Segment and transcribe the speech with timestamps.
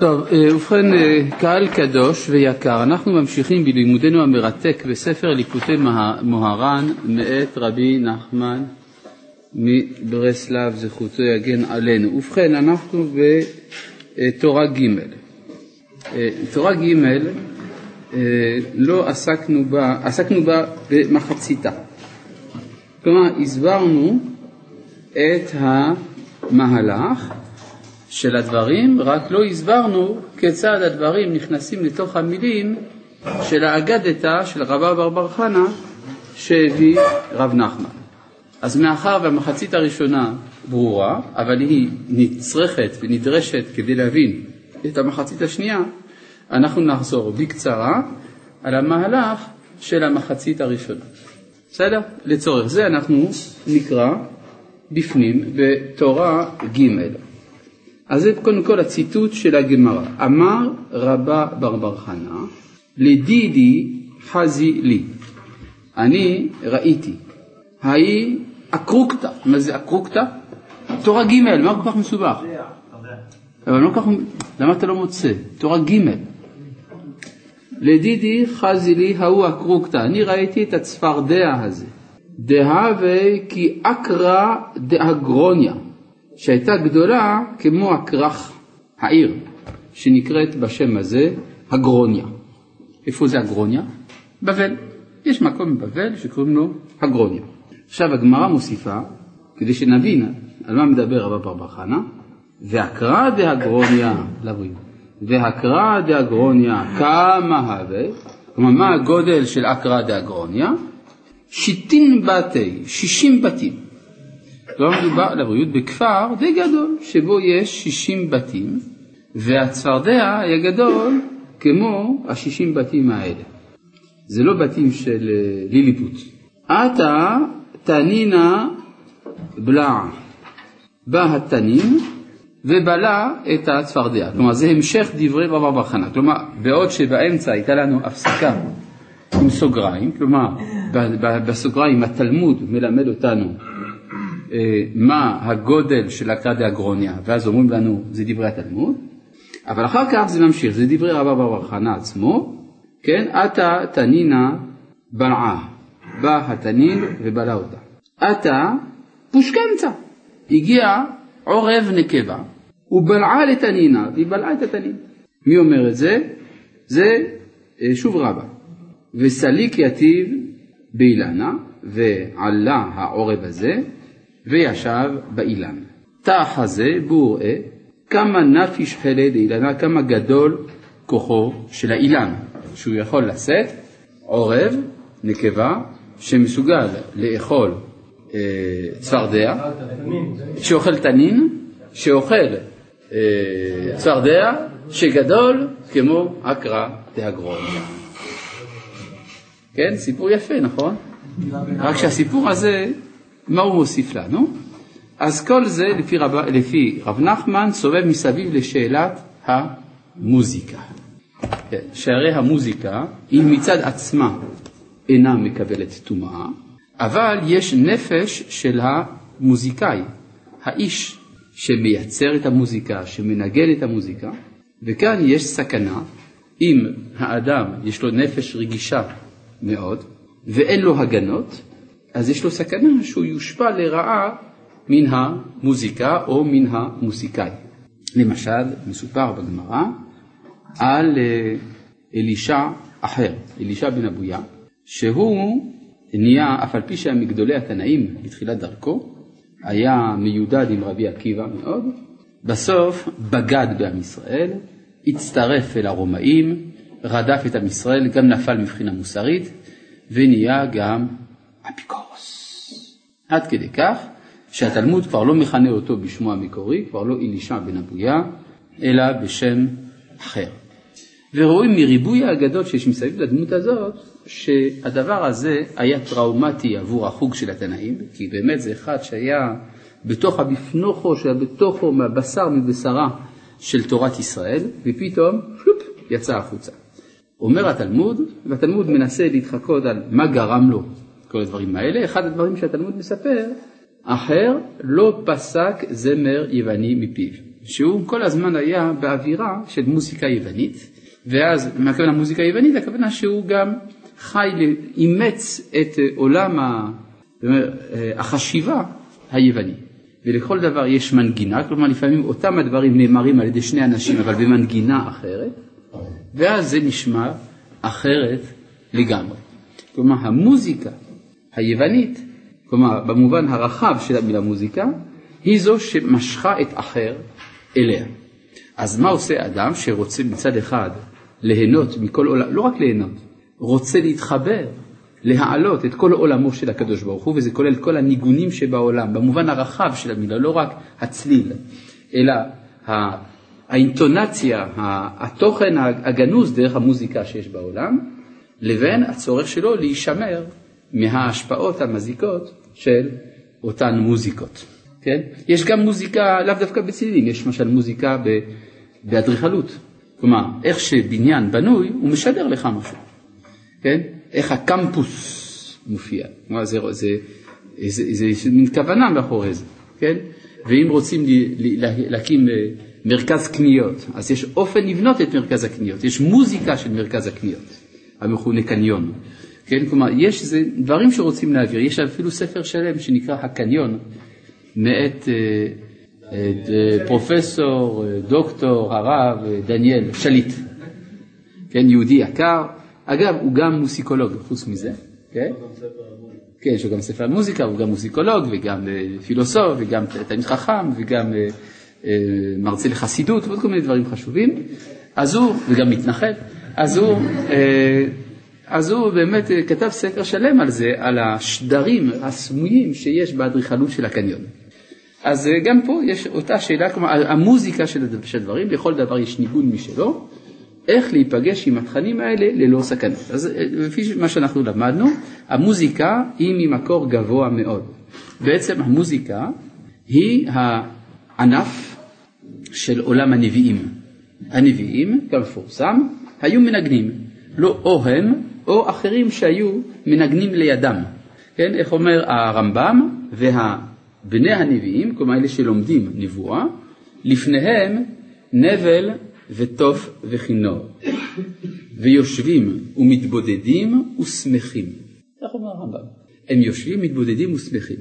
[0.00, 5.72] טוב, אה, ובכן, אה, קהל קדוש ויקר, אנחנו ממשיכים בלימודנו המרתק בספר ליקוטי
[6.22, 8.62] מוהר"ן מאת רבי נחמן
[9.54, 12.16] מברסלב, זכותו יגן עלינו.
[12.16, 13.06] ובכן, אנחנו
[14.18, 14.98] בתורה ג'.
[16.14, 16.94] אה, תורה ג'
[18.74, 21.70] לא עסקנו בה, עסקנו בה במחציתה.
[23.02, 24.20] כלומר, הסברנו
[25.12, 27.32] את המהלך
[28.10, 32.76] של הדברים, רק לא הסברנו כיצד הדברים נכנסים לתוך המילים
[33.42, 35.64] של האגדתא של רבא בר בר חנא
[36.34, 36.98] שהביא
[37.32, 37.88] רב נחמן.
[38.62, 40.32] אז מאחר והמחצית הראשונה
[40.70, 44.44] ברורה, אבל היא נצרכת ונדרשת כדי להבין
[44.86, 45.80] את המחצית השנייה,
[46.50, 48.02] אנחנו נחזור בקצרה
[48.62, 49.44] על המהלך
[49.80, 51.04] של המחצית הראשונה.
[51.72, 52.00] בסדר?
[52.24, 53.30] לצורך זה אנחנו
[53.66, 54.14] נקרא
[54.92, 57.29] בפנים בתורה ג'
[58.10, 60.02] אז זה קודם כל הציטוט של הגמרא.
[60.24, 62.38] אמר רבא בר בר חנא,
[62.96, 63.92] לדידי
[64.30, 65.02] חזי לי.
[65.96, 67.14] אני ראיתי.
[67.82, 68.38] ההיא
[68.70, 69.28] אקרוקתא.
[69.44, 70.24] מה זה אקרוקתא?
[71.02, 72.36] תורה ג', מה כל כך מסובך?
[73.66, 74.02] אבל לא כך,
[74.60, 75.32] למה אתה לא מוצא?
[75.58, 76.00] תורה ג'.
[77.80, 79.96] לדידי חזי לי ההוא אקרוקתא.
[79.96, 81.86] אני ראיתי את הצפרדע הזה.
[82.38, 85.74] דהווה כי אקרא דאגרוניה.
[86.42, 88.52] שהייתה גדולה כמו הכרך
[89.00, 89.34] העיר,
[89.92, 91.34] שנקראת בשם הזה
[91.70, 92.24] הגרוניה.
[93.06, 93.82] איפה זה הגרוניה?
[94.42, 94.76] בבל.
[95.24, 97.42] יש מקום בבבל שקוראים לו הגרוניה.
[97.86, 98.98] עכשיו הגמרא מוסיפה,
[99.56, 101.98] כדי שנבין על מה מדבר רבא בר בר חנא,
[102.60, 104.14] והקרא דהגרוניה,
[105.22, 108.04] והקרא דהגרוניה כמה הווה,
[108.54, 110.72] כלומר מה הגודל של אקרא דהגרוניה?
[111.50, 113.89] שיטין בתי, שישים בתים.
[114.78, 118.78] לא מדובר לבריאות בכפר די גדול, שבו יש 60 בתים,
[119.34, 121.20] והצפרדע היה גדול
[121.60, 123.42] כמו ה-60 בתים האלה.
[124.26, 126.20] זה לא בתים של אה, ליליפוט.
[126.68, 127.38] עתה
[127.84, 128.68] תנינה
[129.58, 130.00] בלע.
[131.06, 131.98] בא התנין
[132.64, 134.30] ובלע את הצפרדע.
[134.32, 136.06] כלומר זה המשך דברי רבא בר חנא.
[136.14, 138.54] כלומר בעוד שבאמצע הייתה לנו הפסקה
[139.40, 140.48] עם סוגריים, כלומר
[141.46, 143.54] בסוגריים התלמוד מלמד אותנו
[144.94, 148.96] מה הגודל של הקרא אגרוניה, ואז אומרים לנו זה דברי התלמוד,
[149.66, 152.56] אבל אחר כך זה ממשיך, זה דברי רבא בר חנא עצמו,
[153.02, 154.56] כן, עתה תנינה
[155.12, 155.68] בלעה,
[156.22, 157.76] בא התנין ובלע אותה.
[158.20, 158.72] עתה
[159.30, 159.90] פושקנצה,
[160.50, 161.04] הגיע
[161.44, 162.38] עורב נקבה,
[162.90, 164.96] ובלעה לתנינה, והיא בלעה את התנין.
[165.46, 166.18] מי אומר את זה?
[166.86, 167.22] זה
[167.82, 168.44] אה, שוב רבא.
[169.14, 170.28] וסליק יתיב
[170.94, 171.52] באילנה,
[171.82, 173.72] ועלה העורב הזה,
[174.46, 175.76] וישב באילן.
[176.22, 177.56] תא חזה בור אה,
[178.10, 180.58] כמה נפיש חלד אילנה, כמה גדול
[181.06, 182.34] כוחו של האילן,
[182.74, 183.66] שהוא יכול לשאת
[184.22, 184.76] עורב,
[185.24, 185.80] נקבה,
[186.18, 186.86] שמסוגל
[187.16, 187.74] לאכול
[188.34, 188.40] אה,
[189.00, 189.70] צפרדע,
[190.56, 191.48] שאוכל תנין,
[191.92, 192.54] שאוכל
[193.12, 193.18] אה,
[193.96, 194.52] צפרדע,
[194.90, 197.80] שגדול כמו אקרא דהגרוניה.
[199.74, 200.96] כן, סיפור יפה, נכון?
[201.78, 202.86] רק שהסיפור הזה
[203.50, 204.46] מה הוא מוסיף לנו?
[205.18, 210.78] אז כל זה לפי רב, לפי רב נחמן סובב מסביב לשאלת המוזיקה.
[211.70, 214.38] כן, שהרי המוזיקה היא מצד עצמה
[215.08, 216.46] אינה מקבלת טומאה,
[217.00, 220.00] אבל יש נפש של המוזיקאי,
[220.62, 221.18] האיש
[221.52, 224.30] שמייצר את המוזיקה, שמנגן את המוזיקה,
[224.82, 226.02] וכאן יש סכנה
[226.60, 226.86] אם
[227.18, 229.02] האדם יש לו נפש רגישה
[229.62, 230.04] מאוד
[230.46, 231.60] ואין לו הגנות,
[232.14, 234.36] אז יש לו סכנה שהוא יושפע לרעה
[234.88, 237.50] מן המוזיקה או מן המוסיקאי.
[238.16, 239.82] למשל, מסופר בגמרא
[240.78, 241.54] על אה,
[242.14, 242.68] אלישע
[243.00, 244.38] אחר, אלישע בן אבויה,
[244.84, 245.70] שהוא
[246.14, 249.14] נהיה, אף על פי שהיה מגדולי התנאים בתחילת דרכו,
[249.64, 251.84] היה מיודד עם רבי עקיבא מאוד,
[252.44, 254.50] בסוף בגד בעם ישראל,
[255.06, 256.70] הצטרף אל הרומאים,
[257.04, 259.52] רדף את עם ישראל, גם נפל מבחינה מוסרית,
[260.10, 261.06] ונהיה גם
[261.68, 262.98] אפיקורוס.
[263.28, 263.98] עד כדי כך
[264.52, 268.22] שהתלמוד כבר לא מכנה אותו בשמו המקורי, כבר לא אלישע בן אבויה,
[268.82, 269.66] אלא בשם
[270.20, 270.48] אחר.
[271.34, 273.94] ורואים מריבוי האגדות שיש מסביב לדמות הזאת,
[274.26, 279.54] שהדבר הזה היה טראומטי עבור החוג של התנאים, כי באמת זה אחד שהיה
[280.04, 283.08] בתוך הבפנוכו, שהיה בתוכו מהבשר מבשרה
[283.58, 286.72] של תורת ישראל, ופתאום שלופ, יצא החוצה.
[287.40, 290.82] אומר התלמוד, והתלמוד מנסה להתחקות על מה גרם לו
[291.30, 292.04] כל הדברים האלה.
[292.04, 293.46] אחד הדברים שהתלמוד מספר,
[294.04, 297.30] אחר לא פסק זמר יווני מפיו.
[297.64, 300.90] שהוא כל הזמן היה באווירה של מוזיקה יוונית,
[301.26, 302.76] ואז, מה הכוונה מוזיקה יוונית?
[302.76, 303.72] הכוונה שהוא גם
[304.18, 304.48] חי,
[304.96, 306.58] אימץ את עולם
[308.16, 308.84] החשיבה
[309.30, 309.74] היווני.
[310.26, 315.08] ולכל דבר יש מנגינה, כלומר לפעמים אותם הדברים נאמרים על ידי שני אנשים אבל במנגינה
[315.08, 315.60] אחרת,
[316.34, 317.32] ואז זה נשמע
[317.82, 318.40] אחרת
[318.94, 319.36] לגמרי.
[319.94, 320.90] כלומר המוזיקה
[321.54, 322.20] היוונית,
[322.66, 324.84] כלומר במובן הרחב של המילה מוזיקה,
[325.44, 327.14] היא זו שמשכה את אחר
[327.76, 328.04] אליה.
[328.76, 330.90] אז מה עושה אדם שרוצה מצד אחד
[331.42, 333.16] ליהנות מכל עולם, לא רק ליהנות,
[333.58, 334.66] רוצה להתחבר,
[335.22, 339.90] להעלות את כל עולמו של הקדוש ברוך הוא, וזה כולל כל הניגונים שבעולם, במובן הרחב
[339.94, 341.52] של המילה, לא רק הצליל,
[342.14, 342.32] אלא
[343.68, 344.66] האינטונציה,
[345.18, 347.98] התוכן הגנוז דרך המוזיקה שיש בעולם,
[348.60, 350.44] לבין הצורך שלו להישמר
[350.92, 353.08] מההשפעות המזיקות של
[353.62, 354.64] אותן מוזיקות.
[355.02, 355.20] כן?
[355.48, 358.22] יש גם מוזיקה, לאו דווקא בצלילים, יש למשל מוזיקה
[359.04, 359.78] באדריכלות.
[360.20, 362.96] כלומר, איך שבניין בנוי, הוא משדר לך משהו.
[363.82, 364.00] כן?
[364.32, 366.26] איך הקמפוס מופיע.
[366.48, 367.08] כלומר, זה, זה,
[367.86, 369.64] זה, זה, זה מין כוונה מאחורי זה.
[369.98, 370.16] כן?
[370.66, 371.24] ואם רוצים
[372.08, 372.54] להקים אה,
[373.04, 377.76] מרכז קניות, אז יש אופן לבנות את מרכז הקניות, יש מוזיקה של מרכז הקניות,
[378.20, 379.12] המכונה קניון.
[379.70, 379.86] כן?
[379.86, 383.98] כלומר, יש זה, דברים שרוצים להעביר, יש אפילו ספר שלם שנקרא הקניון,
[384.76, 385.66] מאת אה,
[386.32, 390.52] אה, פרופסור, אה, דוקטור, הרב דניאל שליט,
[391.70, 392.62] כן, יהודי יקר,
[393.06, 394.92] אגב הוא גם מוסיקולוג חוץ מזה,
[395.32, 395.52] כן?
[396.60, 398.88] כן, יש לו גם ספר מוזיקה, הוא גם מוזיקולוג וגם
[399.26, 401.32] פילוסוף וגם תלמיד חכם וגם
[402.58, 404.62] מרצה לחסידות ועוד כל מיני דברים חשובים,
[405.16, 406.32] אז הוא, וגם מתנחל,
[406.76, 407.18] אז הוא,
[408.70, 414.40] אז הוא באמת כתב ספר שלם על זה, על השדרים הסמויים שיש באדריכלות של הקניון.
[415.24, 418.00] אז אה, גם פה יש אותה שאלה, כלומר המוזיקה של
[418.34, 420.28] הדברים, לכל דבר יש ניגון משלו,
[420.88, 423.30] איך להיפגש עם התכנים האלה ללא סכנות.
[423.30, 425.06] אז אה, לפי מה שאנחנו למדנו,
[425.48, 427.82] המוזיקה היא ממקור גבוה מאוד.
[428.40, 429.48] בעצם המוזיקה
[430.08, 431.96] היא הענף
[432.72, 433.88] של עולם הנביאים.
[434.50, 436.00] הנביאים, כמפורסם,
[436.42, 437.10] היו מנגנים,
[437.58, 439.70] לא או הם או אחרים שהיו
[440.06, 440.96] מנגנים לידם.
[441.56, 443.78] כן, איך אומר הרמב"ם, וה...
[444.24, 446.64] בני הנביאים, כלומר אלה שלומדים נבואה,
[447.24, 448.04] לפניהם
[448.52, 449.10] נבל
[449.50, 450.86] ותוף וכינור,
[451.96, 454.86] ויושבים ומתבודדים ושמחים.
[455.42, 456.04] כך אומר הרמב"ם.
[456.48, 457.96] הם יושבים, מתבודדים ושמחים.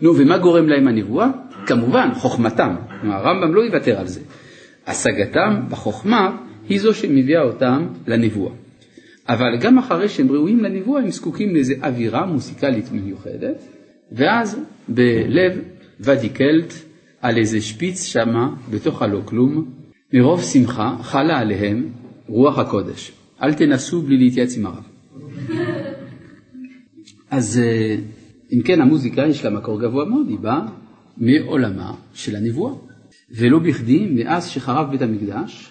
[0.00, 1.30] נו, ומה גורם להם הנבואה?
[1.66, 2.74] כמובן, חוכמתם.
[3.00, 4.20] כלומר, הרמב"ם לא יוותר על זה.
[4.86, 6.36] השגתם בחוכמה
[6.68, 8.52] היא זו שמביאה אותם לנבואה.
[9.28, 13.62] אבל גם אחרי שהם ראויים לנבואה, הם זקוקים לאיזו אווירה מוסיקלית מיוחדת,
[14.12, 15.58] ואז בלב
[16.00, 16.72] ודיקלט
[17.20, 19.70] על איזה שפיץ שמה בתוך הלא כלום,
[20.12, 21.88] מרוב שמחה חלה עליהם
[22.26, 23.12] רוח הקודש.
[23.42, 24.84] אל תנסו בלי להתייעץ עם הרב.
[27.30, 27.96] אז אה,
[28.52, 30.60] אם כן המוזיקה יש לה מקור גבוה מאוד, היא באה
[31.16, 32.74] מעולמה של הנבואה.
[33.30, 35.69] ולא בכדי, מאז שחרב בית המקדש,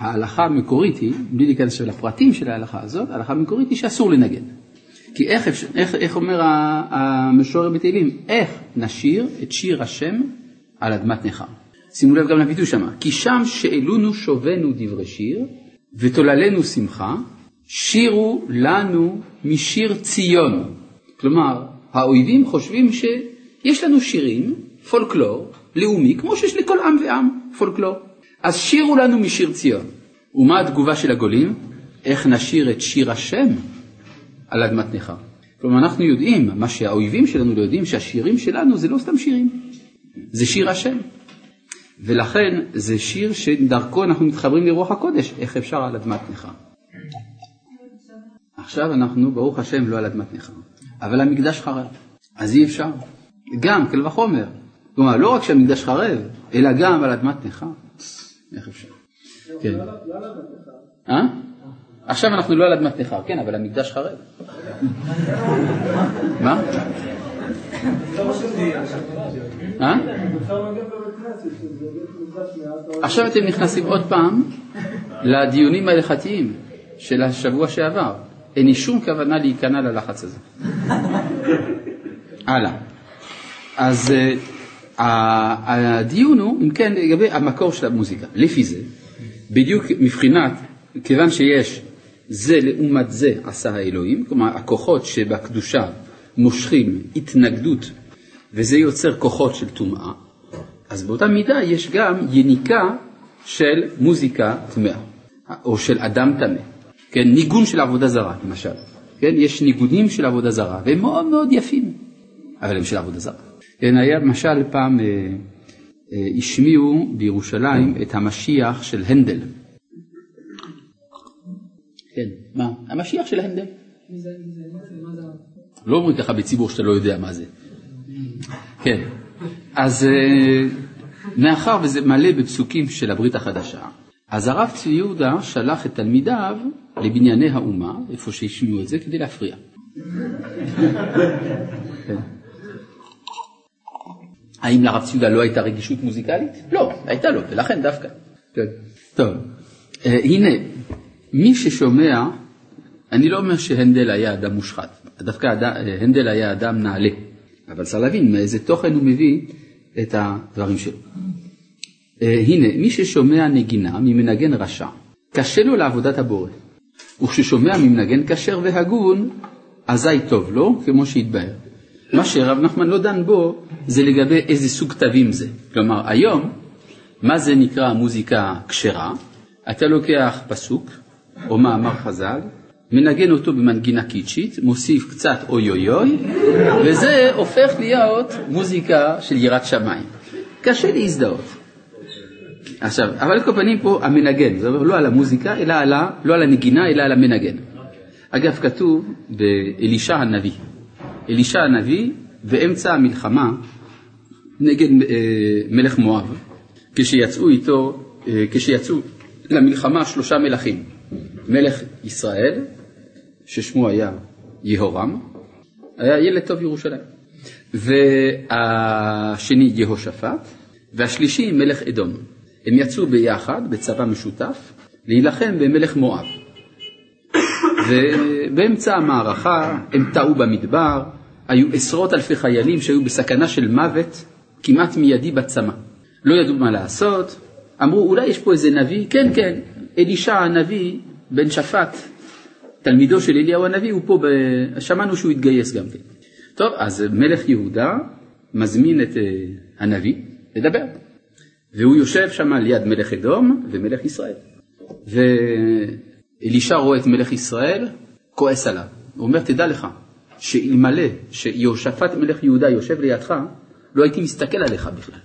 [0.00, 4.42] ההלכה המקורית היא, בלי להיכנס לפרטים של ההלכה הזאת, ההלכה המקורית היא שאסור לנגן.
[5.14, 6.40] כי איך, איך, איך אומר
[6.90, 10.20] המשורר בתהילים, איך נשיר את שיר השם
[10.80, 11.44] על אדמת נכר.
[11.92, 15.46] שימו לב גם לביטוי שמה, כי שם שאלונו שובנו דברי שיר
[15.94, 17.16] ותוללנו שמחה,
[17.66, 20.74] שירו לנו משיר ציון.
[21.20, 24.54] כלומר, האויבים חושבים שיש לנו שירים,
[24.90, 27.28] פולקלור, לאומי, כמו שיש לכל עם ועם
[27.58, 27.94] פולקלור.
[28.42, 29.86] אז שירו לנו משיר ציון.
[30.34, 31.54] ומה התגובה של הגולים?
[32.04, 33.46] איך נשיר את שיר השם
[34.48, 35.14] על אדמת נכר.
[35.60, 39.50] כלומר אנחנו יודעים, מה שהאויבים שלנו לא יודעים, שהשירים שלנו זה לא סתם שירים,
[40.32, 40.98] זה שיר השם.
[42.00, 46.48] ולכן זה שיר שדרכו אנחנו מתחברים לרוח הקודש, איך אפשר על אדמת נכר.
[48.56, 50.52] עכשיו אנחנו, ברוך השם, לא על אדמת נכר,
[51.02, 51.86] אבל המקדש חרב,
[52.36, 52.90] אז אי אפשר.
[53.60, 54.46] גם, קל וחומר.
[54.94, 56.18] כלומר, לא רק שהמקדש חרב,
[56.54, 57.66] אלא גם על אדמת נכר.
[58.56, 58.88] איך אפשר?
[59.60, 59.80] כן.
[61.08, 61.22] אה?
[62.06, 64.18] עכשיו אנחנו לא על אדמת נכר, כן, אבל המקדש חרב.
[66.40, 66.62] מה?
[69.80, 69.94] אה?
[73.02, 74.42] עכשיו אתם נכנסים עוד פעם
[75.22, 76.56] לדיונים ההלכתיים
[76.98, 78.14] של השבוע שעבר.
[78.56, 80.38] אין לי שום כוונה להיכנע ללחץ הזה.
[82.46, 82.72] הלאה.
[83.76, 84.59] אז uh,
[85.00, 88.26] הדיון הוא, אם כן, לגבי המקור של המוזיקה.
[88.34, 88.76] לפי זה,
[89.50, 90.52] בדיוק מבחינת,
[91.04, 91.82] כיוון שיש
[92.28, 95.88] זה לעומת זה עשה האלוהים, כלומר הכוחות שבקדושה
[96.36, 97.90] מושכים התנגדות
[98.54, 100.12] וזה יוצר כוחות של טומאה,
[100.90, 102.96] אז באותה מידה יש גם יניקה
[103.44, 104.98] של מוזיקה טמאה,
[105.64, 106.60] או של אדם טמא.
[107.12, 108.72] כן, ניגון של עבודה זרה, למשל.
[109.20, 111.92] כן, יש ניגונים של עבודה זרה, והם מאוד מאוד יפים,
[112.62, 113.49] אבל הם של עבודה זרה.
[113.80, 115.04] כן, היה למשל פעם אה,
[116.12, 119.38] אה, השמיעו בירושלים את המשיח של הנדל.
[122.14, 122.72] כן, מה?
[122.88, 123.64] המשיח של הנדל.
[125.86, 127.44] לא אומרים ככה בציבור שאתה לא יודע מה זה.
[128.82, 129.08] כן,
[129.74, 130.68] אז אה,
[131.36, 133.88] מאחר וזה מלא בפסוקים של הברית החדשה,
[134.28, 136.56] אז הרב צבי יהודה שלח את תלמידיו
[137.02, 139.56] לבנייני האומה, איפה שהשמיעו את זה, כדי להפריע.
[144.62, 146.50] האם לרב צבי יהודה לא הייתה רגישות מוזיקלית?
[146.72, 148.08] לא, הייתה לו, ולכן דווקא.
[148.54, 148.66] כן.
[149.14, 149.34] טוב,
[150.06, 150.48] אה, הנה,
[151.32, 152.28] מי ששומע,
[153.12, 155.46] אני לא אומר שהנדל היה אדם מושחת, דווקא
[156.00, 157.08] הנדל היה אדם נעלה,
[157.68, 159.40] אבל צריך להבין מאיזה תוכן הוא מביא
[160.00, 160.98] את הדברים שלו.
[162.22, 164.86] אה, הנה, מי ששומע נגינה ממנגן רשע,
[165.32, 166.50] קשה לו לעבודת הבורא,
[167.22, 169.30] וכששומע ממנגן כשר והגון,
[169.86, 171.52] אזי טוב לו, כמו שהתבהר.
[172.12, 175.46] מה שרב נחמן לא דן בו, זה לגבי איזה סוג תווים זה.
[175.74, 176.50] כלומר, היום,
[177.22, 179.12] מה זה נקרא מוזיקה כשרה?
[179.70, 180.90] אתה לוקח פסוק,
[181.48, 182.40] או מאמר חז"ל,
[182.92, 186.16] מנגן אותו במנגינה קיצ'ית, מוסיף קצת אוי אוי אוי,
[186.84, 190.04] וזה הופך להיות מוזיקה של יראת שמיים.
[190.60, 191.44] קשה להזדהות.
[192.80, 196.10] עכשיו, אבל על כל פנים פה המנגן, זה אומר לא על המוזיקה, אלא על ה,
[196.24, 197.56] לא על הנגינה, אלא על המנגן.
[198.30, 200.69] אגב, כתוב באלישע הנביא.
[201.30, 202.10] אלישע הנביא,
[202.44, 203.52] באמצע המלחמה
[204.60, 205.16] נגד אה,
[205.70, 206.38] מלך מואב,
[206.94, 208.96] כשיצאו איתו, אה, כשיצאו
[209.50, 210.82] למלחמה שלושה מלכים,
[211.48, 212.64] מלך ישראל,
[213.46, 214.12] ששמו היה
[214.64, 215.20] יהורם,
[215.98, 217.00] היה ילד טוב ירושלים,
[217.74, 220.46] והשני יהושפט,
[220.94, 222.12] והשלישי מלך אדום.
[222.66, 224.72] הם יצאו ביחד בצבא משותף
[225.06, 226.26] להילחם במלך מואב.
[227.88, 231.02] ובאמצע המערכה הם טעו במדבר,
[231.50, 234.24] היו עשרות אלפי חיילים שהיו בסכנה של מוות
[234.62, 235.72] כמעט מיידי בצמא.
[236.24, 237.40] לא ידעו מה לעשות,
[237.82, 239.60] אמרו אולי יש פה איזה נביא, כן כן,
[239.98, 240.98] אלישע הנביא
[241.30, 241.96] בן שפט,
[242.82, 244.26] תלמידו של אליהו הנביא, הוא פה, ב...
[244.80, 245.98] שמענו שהוא התגייס גם כן.
[246.54, 247.98] טוב, אז מלך יהודה
[248.54, 249.18] מזמין את uh,
[249.78, 250.14] הנביא
[250.56, 250.84] לדבר,
[251.74, 254.34] והוא יושב שם ליד מלך אדום ומלך ישראל.
[255.06, 257.88] ואלישע רואה את מלך ישראל,
[258.34, 258.84] כועס עליו.
[259.16, 259.86] הוא אומר, תדע לך,
[260.40, 263.34] שאלמלא שיהושפט מלך יהודה יושב לידך,
[263.94, 265.18] לא הייתי מסתכל עליך בכלל.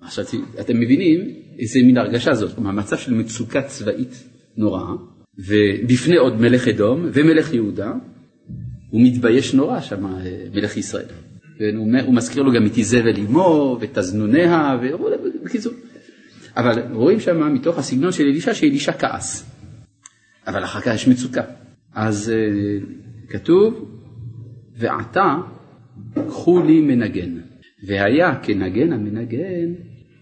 [0.00, 0.24] עכשיו,
[0.60, 1.20] אתם מבינים
[1.58, 4.24] איזה מין הרגשה זאת, כלומר, מצב של מצוקה צבאית
[4.56, 4.94] נוראה,
[5.38, 7.92] ובפני עוד מלך אדום ומלך יהודה,
[8.90, 10.10] הוא מתבייש נורא שם, אה,
[10.54, 11.04] מלך ישראל.
[11.60, 14.76] והוא מזכיר לו גם את איזבל אמו ואת הזנוניה,
[15.44, 15.72] בקיצור.
[16.56, 19.50] אבל רואים שם מתוך הסגנון של אלישע שאלישע כעס.
[20.46, 21.42] אבל אחר כך יש מצוקה.
[21.94, 23.97] אז uh, כתוב,
[24.78, 25.36] ועתה
[26.28, 27.38] קחו לי מנגן,
[27.86, 29.72] והיה כנגן המנגן,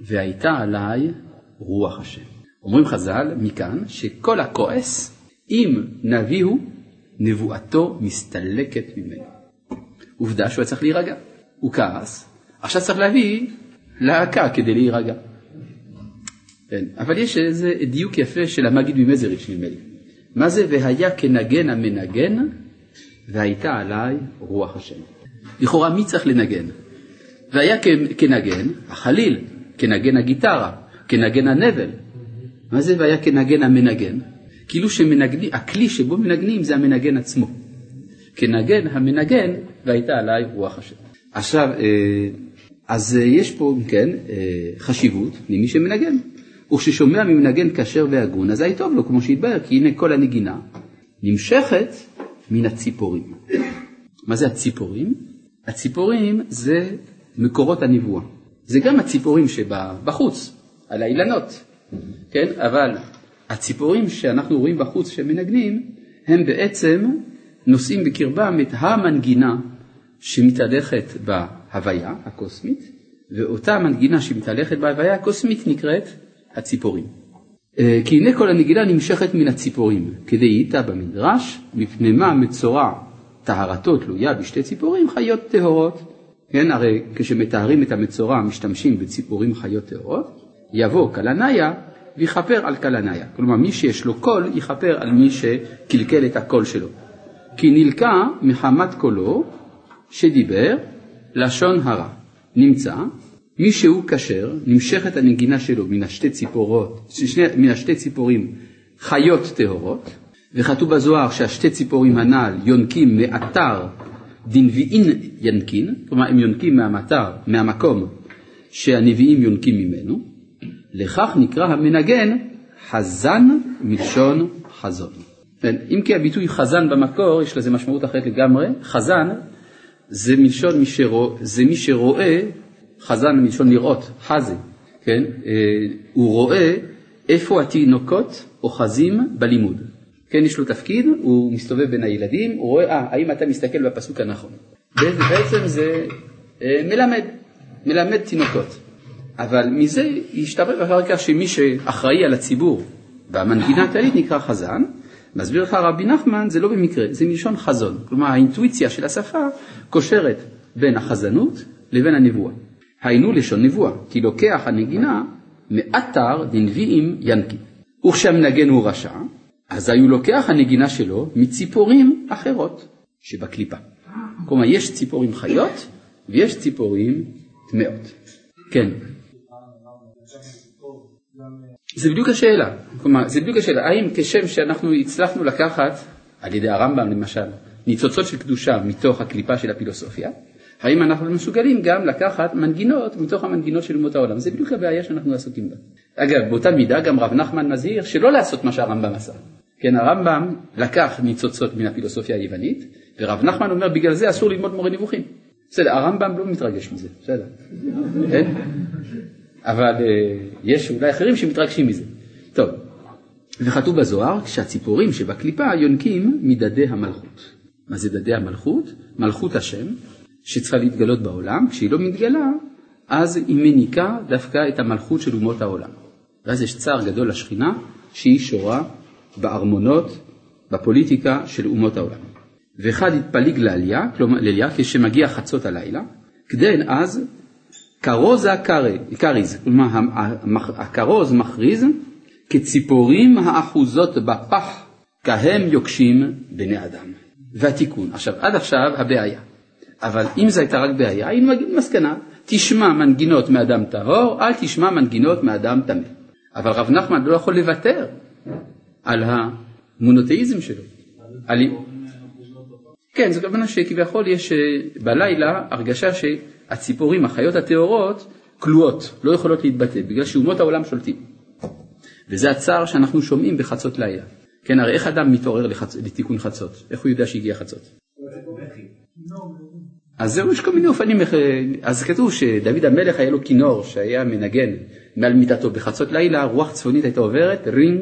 [0.01, 1.11] והייתה עליי
[1.59, 2.23] רוח השם.
[2.63, 5.17] אומרים חז"ל מכאן שכל הכועס,
[5.51, 6.59] אם נביא הוא,
[7.19, 9.23] נבואתו מסתלקת ממנו.
[10.17, 11.15] עובדה שהוא היה צריך להירגע,
[11.61, 12.29] הוא כעס,
[12.61, 13.47] עכשיו צריך להביא
[14.01, 15.15] להקה כדי להירגע.
[16.71, 19.77] כן, אבל יש איזה דיוק יפה של המגיד ממזריץ' נדמה לי.
[20.35, 22.49] מה זה והיה כנגן המנגן
[23.29, 25.01] והייתה עליי רוח השם.
[25.61, 26.67] לכאורה מי צריך לנגן?
[27.53, 27.79] והיה
[28.19, 29.39] כנגן החליל,
[29.79, 30.73] כנגן הגיטרה,
[31.09, 31.89] כנגן הנבל,
[32.73, 34.19] מה זה והיה כנגן המנגן?
[34.69, 37.51] כאילו שמנגנים, הכלי שבו מנגנים זה המנגן עצמו.
[38.37, 39.51] כנגן המנגן
[39.85, 40.95] והייתה עליי רוח השם.
[41.33, 42.29] עכשיו, אה,
[42.89, 46.17] אז אה, יש פה, כן, אה, חשיבות למי שמנגן.
[46.73, 50.59] וכששומע ממנגן כשר והגון, אזי טוב לו, כמו שהתבהר, כי הנה כל הנגינה
[51.23, 51.89] נמשכת
[52.51, 53.35] מן הציפורים.
[54.27, 55.15] מה זה הציפורים?
[55.67, 56.97] הציפורים זה
[57.39, 58.23] מקורות הנבואה.
[58.67, 60.53] זה גם הציפורים שבחוץ,
[60.89, 61.65] על האילנות.
[62.31, 62.47] כן?
[62.57, 62.97] אבל
[63.49, 65.83] הציפורים שאנחנו רואים בחוץ שמנגנים,
[66.27, 67.11] הם בעצם
[67.67, 69.57] נושאים בקרבם את המנגינה
[70.21, 72.93] שמתהלכת בהוויה הקוסמית,
[73.31, 76.09] ואותה מנגינה שמתהלכת בהוויה הקוסמית נקראת
[76.55, 77.07] הציפורים.
[77.79, 82.93] אה, כי הנה כל הנגינה נמשכת מן הציפורים, כדי איתה במדרש, מפני מה מצורע
[83.45, 86.13] טהרתו תלויה בשתי ציפורים חיות טהורות.
[86.51, 90.41] כן, הרי כשמתארים את המצורע משתמשים בציפורים חיות טהורות,
[90.73, 91.73] יבוא קלניה
[92.17, 93.27] ויכפר על קלניה.
[93.37, 96.89] כלומר, מי שיש לו קול, יכפר על מי שקלקל את הקול שלו.
[97.57, 99.45] כי נלקה מחמת קולו
[100.11, 100.77] שדיבר
[101.35, 102.09] לשון הרע.
[102.57, 102.95] נמצא
[103.59, 108.53] מי שהוא כשר, נמשכת הנגינה שלו מן השתי ציפורות, שני, מן השתי ציפורים
[109.01, 110.11] חיות טהורות,
[110.55, 113.87] וכתוב בזוהר שהשתי ציפורים הנ"ל יונקים מאתר
[114.47, 118.07] דנביאין ינקין, כלומר הם יונקים מהמטר, מהמקום
[118.71, 120.21] שהנביאים יונקים ממנו,
[120.93, 122.37] לכך נקרא המנגן
[122.91, 124.49] חזן מלשון
[124.81, 125.13] חזון.
[125.61, 129.29] כן, אם כי הביטוי חזן במקור יש לזה משמעות אחרת לגמרי, חזן
[130.09, 132.41] זה מלשון מי, שרוא, זה מי שרואה,
[133.07, 134.55] חזן מלשון לראות, חזה,
[135.05, 135.53] כן, אה,
[136.13, 136.75] הוא רואה
[137.29, 139.77] איפה התינוקות אוחזים בלימוד.
[140.31, 144.21] כן, יש לו תפקיד, הוא מסתובב בין הילדים, הוא רואה, אה, האם אתה מסתכל בפסוק
[144.21, 144.51] הנכון.
[145.31, 146.07] בעצם זה
[146.63, 147.23] אה, מלמד,
[147.87, 148.79] מלמד תינוקות.
[149.39, 152.83] אבל מזה ישתרב אחר כך שמי שאחראי על הציבור
[153.31, 154.83] והמנגינה הכללית נקרא חזן,
[155.37, 157.99] מסביר לך רבי נחמן, זה לא במקרה, זה מלשון חזון.
[158.09, 159.47] כלומר, האינטואיציה של השפה
[159.91, 160.37] קושרת
[160.77, 162.53] בין החזנות לבין הנבואה.
[163.03, 165.25] היינו לשון נבואה, כי לוקח הנגינה
[165.71, 167.57] מאתר דנביאים ינקי.
[168.07, 169.13] וכשהמנגן הוא רשע,
[169.71, 172.89] אז הוא לוקח הנגינה שלו מציפורים אחרות
[173.21, 173.77] שבקליפה.
[174.47, 175.89] כלומר, יש ציפורים חיות
[176.29, 177.25] ויש ציפורים
[177.71, 178.13] טמאות.
[178.71, 178.91] כן.
[181.97, 185.93] זה בדיוק השאלה, כלומר, זה בדיוק השאלה, האם כשם שאנחנו הצלחנו לקחת,
[186.41, 187.47] על ידי הרמב"ם למשל,
[187.87, 190.31] ניצוצות של קדושה מתוך הקליפה של הפילוסופיה,
[190.81, 194.39] האם אנחנו מסוגלים גם לקחת מנגינות מתוך המנגינות של אומות העולם?
[194.39, 195.77] זה בדיוק הבעיה שאנחנו עסוקים בה.
[196.17, 199.33] אגב, באותה מידה גם רב נחמן מזהיר שלא לעשות מה שהרמב"ם עשה.
[199.81, 202.87] כן, הרמב"ם לקח ניצוצות מן הפילוסופיה היוונית,
[203.21, 205.23] ורב נחמן אומר בגלל זה אסור ללמוד מורה נבוכים.
[205.71, 207.45] בסדר, הרמב"ם לא מתרגש מזה, בסדר.
[208.31, 208.51] כן?
[209.63, 212.03] אבל אה, יש אולי אחרים שמתרגשים מזה.
[212.53, 212.71] טוב,
[213.61, 217.53] וכתוב בזוהר שהציפורים שבקליפה יונקים מדדי המלכות.
[217.89, 218.93] מה זה דדי המלכות?
[219.19, 219.87] מלכות השם,
[220.47, 222.51] שצריכה להתגלות בעולם, כשהיא לא מתגלה,
[223.09, 225.91] אז היא מניקה דווקא את המלכות של אומות העולם.
[226.47, 227.73] ואז יש צער גדול לשכינה,
[228.13, 228.83] שהיא שורה
[229.37, 230.19] בארמונות,
[230.71, 232.19] בפוליטיקה של אומות העולם.
[232.79, 236.03] ואחד התפליג לעלייה, כלומר לעלייה, כשמגיע חצות הלילה,
[236.49, 237.25] כדי אז
[238.03, 238.51] כרוזה
[239.19, 239.87] כריז, כלומר
[240.77, 241.87] הכרוז מכריז
[242.51, 244.87] כציפורים האחוזות בפח
[245.25, 247.13] כהם יוקשים בני אדם.
[247.55, 249.41] והתיקון, עכשיו עד עכשיו הבעיה,
[250.03, 254.91] אבל אם זו הייתה רק בעיה, היינו מגיעים למסקנה, תשמע מנגינות מאדם טהור, אל תשמע
[254.91, 256.03] מנגינות מאדם טמא.
[256.57, 258.07] אבל רב נחמן לא יכול לוותר
[259.05, 260.83] על המונותאיזם שלו.
[261.47, 261.59] על...
[263.15, 264.59] כן, זאת הכוונה שכביכול יש אה,
[265.03, 271.17] בלילה הרגשה שהציפורים, החיות הטהורות, כלואות, לא יכולות להתבטא, בגלל שאומות העולם שולטים.
[272.29, 274.23] וזה הצער שאנחנו שומעים בחצות לילה.
[274.65, 275.67] כן, הרי איך אדם מתעורר.
[276.05, 276.83] לתיקון חצות?
[276.91, 277.99] איך הוא יודע שהגיע חצות?
[280.19, 281.21] אז זהו, יש כל מיני אופנים,
[281.83, 284.71] אז כתוב שדוד המלך היה לו כינור שהיה מנגן
[285.17, 288.01] מעל מיטתו בחצות לילה, רוח צפונית הייתה עוברת, רינג,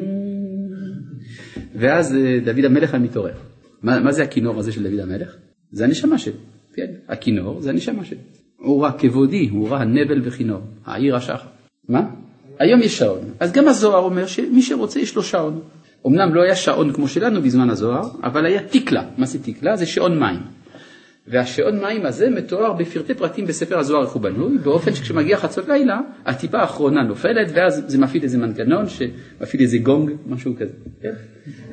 [1.75, 3.33] ואז אה, דוד המלך היה מתעורר.
[3.81, 5.35] מה, מה זה הכינור הזה של דוד המלך?
[5.71, 6.37] זה הנשמה שלו,
[6.73, 8.19] כן, הכינור זה הנשמה שלו.
[8.57, 11.47] הוא ראה כבודי, הוא ראה נבל וכינור, העיר השחר.
[11.89, 12.01] מה?
[12.59, 15.61] היום יש שעון, אז גם הזוהר אומר שמי שרוצה יש לו שעון.
[16.07, 19.03] אמנם לא היה שעון כמו שלנו בזמן הזוהר, אבל היה תיקלה.
[19.17, 19.75] מה זה תיקלה?
[19.75, 20.54] זה שעון מים.
[21.27, 25.99] והשעון מים הזה מתואר בפרטי פרטים בספר הזוהר איך הוא בנוי, באופן שכשמגיע חצות לילה,
[26.25, 30.73] הטיפה האחרונה נופלת, ואז זה מפעיל איזה מנגנון שמפעיל איזה גונג, משהו כזה.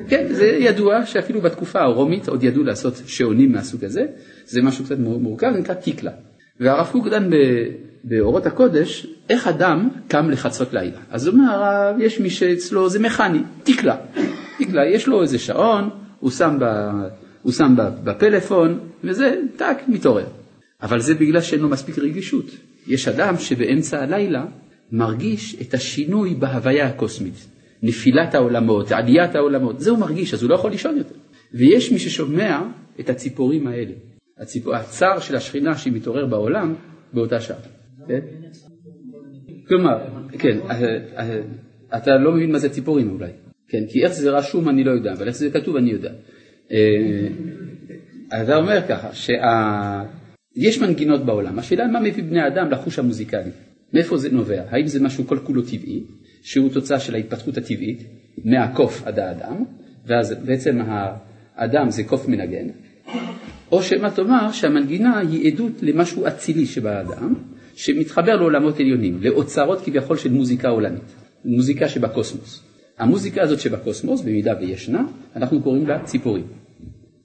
[0.07, 4.05] כן, זה ידוע שאפילו בתקופה הרומית עוד ידעו לעשות שעונים מהסוג הזה,
[4.45, 6.11] זה משהו קצת מורכב, נקרא תיקלה.
[6.59, 7.29] והרב קוק דן
[8.03, 10.97] באורות הקודש, איך אדם קם לחצות לילה.
[11.11, 13.95] אז הוא אומר יש מי שאצלו זה מכני, תיקלה.
[14.57, 15.89] תיקלה, יש לו איזה שעון,
[16.19, 16.91] הוא שם ב...
[17.43, 20.25] הוא שם בפלאפון, וזה, טאק, מתעורר.
[20.81, 22.45] אבל זה בגלל שאין לו מספיק רגישות.
[22.87, 24.45] יש אדם שבאמצע הלילה
[24.91, 27.47] מרגיש את השינוי בהוויה הקוסמית.
[27.83, 31.15] נפילת העולמות, עליית העולמות, זה הוא מרגיש, אז הוא לא יכול לישון יותר.
[31.53, 32.61] ויש מי ששומע
[32.99, 33.91] את הציפורים האלה,
[34.37, 36.73] הציפור, הצער של השכינה שהיא מתעורר בעולם
[37.13, 37.57] באותה שעה.
[38.07, 38.19] כן?
[39.67, 39.97] כלומר,
[40.39, 41.41] כן, אה, אה,
[41.97, 43.31] אתה לא מבין מה זה ציפורים אולי,
[43.67, 46.11] כן, כי איך זה רשום אני לא יודע, אבל איך זה כתוב אני יודע.
[46.67, 53.51] אתה אה, אומר ככה, שיש מנגינות בעולם, השאלה מה מביא בני אדם לחוש המוזיקלי,
[53.93, 56.03] מאיפה זה נובע, האם זה משהו כל כולו טבעי,
[56.41, 58.03] שהוא תוצאה של ההתפתחות הטבעית,
[58.45, 59.63] מהקוף עד האדם,
[60.05, 60.79] ואז בעצם
[61.55, 62.67] האדם זה קוף מנגן,
[63.71, 67.33] או שמא תאמר שהמנגינה היא עדות למשהו אצילי שבאדם,
[67.75, 72.72] שמתחבר לעולמות עליונים, לאוצרות כביכול של מוזיקה עולמית, מוזיקה שבקוסמוס.
[72.99, 75.03] המוזיקה הזאת שבקוסמוס, במידה וישנה,
[75.35, 76.43] אנחנו קוראים לה ציפורים.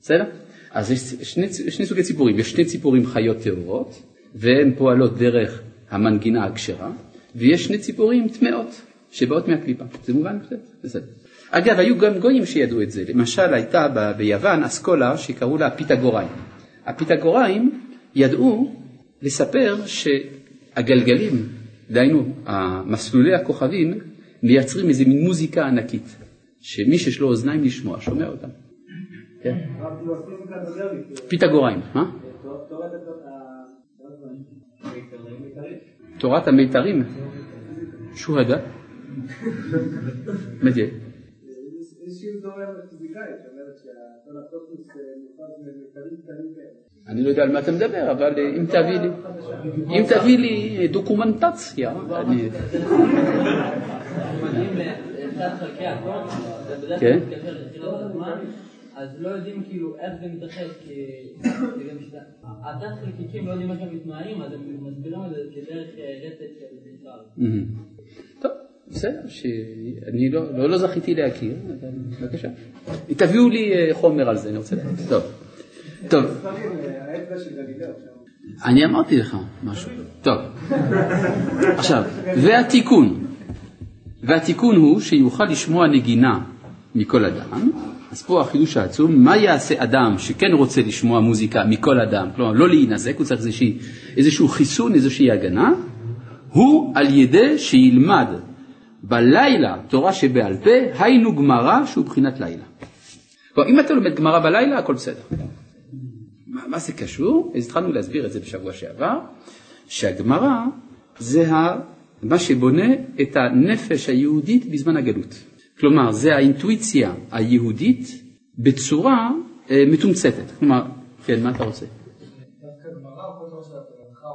[0.00, 0.24] בסדר?
[0.70, 4.02] אז יש שני, שני סוגי ציפורים, יש שני ציפורים חיות טהורות,
[4.34, 6.90] והן פועלות דרך המנגינה הכשרה,
[7.36, 9.84] ויש שני ציפורים טמאות שבאות מהקליפה.
[10.04, 10.38] זה מובן?
[10.84, 11.04] בסדר.
[11.50, 13.04] אגב, היו גם גויים שידעו את זה.
[13.08, 16.28] למשל, הייתה ב- ביוון אסכולה שקראו לה פיתגוראים.
[16.86, 17.80] הפיתגוראים
[18.14, 18.74] ידעו
[19.22, 21.48] לספר שהגלגלים,
[21.90, 22.34] דהיינו,
[22.86, 23.98] מסלולי הכוכבים,
[24.42, 26.16] מייצרים איזה מין מוזיקה ענקית,
[26.60, 28.48] שמי שיש לו אוזניים לשמוע, שומע אותם.
[29.42, 29.58] כן.
[31.28, 32.02] פיתגוראים, אה?
[36.18, 37.02] תורת המיתרים,
[38.14, 38.58] שוהדה,
[46.50, 46.64] מדיה.
[47.08, 49.08] אני לא יודע על מה אתה מדבר, אבל אה, אם תביא לי,
[49.98, 52.48] אם תביא לי דוקומנטציה, אני...
[57.00, 57.18] כן.
[58.96, 61.04] אז לא יודעים כאילו איך זה מתרחש, כי
[62.44, 66.58] התת חלקיקים לא יודעים איך הם מתנהלים, אז הם מסבירים את זה כדרך אה, רצף
[66.58, 66.66] של.
[67.36, 67.64] מהמם.
[68.40, 68.52] טוב,
[68.90, 71.88] בסדר, שאני לא, לא, לא זכיתי להכיר, אבל
[72.20, 72.48] בבקשה.
[73.16, 75.08] תביאו לי אה, חומר על זה, אני רוצה לדעת.
[75.08, 75.22] טוב,
[76.08, 76.24] טוב.
[78.64, 79.90] אני אמרתי לך משהו.
[80.22, 80.38] טוב.
[81.60, 82.02] עכשיו,
[82.36, 83.26] והתיקון.
[84.22, 86.40] והתיקון הוא שיוכל לשמוע נגינה
[86.94, 87.70] מכל אדם.
[88.10, 92.68] אז פה החידוש העצום, מה יעשה אדם שכן רוצה לשמוע מוזיקה מכל אדם, כלומר לא
[92.68, 93.78] להינזק, הוא צריך איזושהי,
[94.16, 95.72] איזשהו חיסון, איזושהי הגנה,
[96.52, 98.26] הוא על ידי שילמד
[99.02, 102.64] בלילה תורה שבעל פה, היינו גמרא שהוא בחינת לילה.
[103.54, 105.20] כלומר, אם אתה לומד גמרא בלילה, הכל בסדר.
[106.46, 107.52] מה, מה זה קשור?
[107.56, 109.18] אז התחלנו להסביר את זה בשבוע שעבר,
[109.86, 110.64] שהגמרא
[111.18, 111.80] זה ה,
[112.22, 115.44] מה שבונה את הנפש היהודית בזמן הגלות.
[115.80, 118.22] כלומר, זה האינטואיציה היהודית
[118.58, 119.30] בצורה
[119.70, 120.50] אה, מתומצתת.
[120.58, 120.82] כלומר,
[121.26, 121.86] כן, מה אתה רוצה?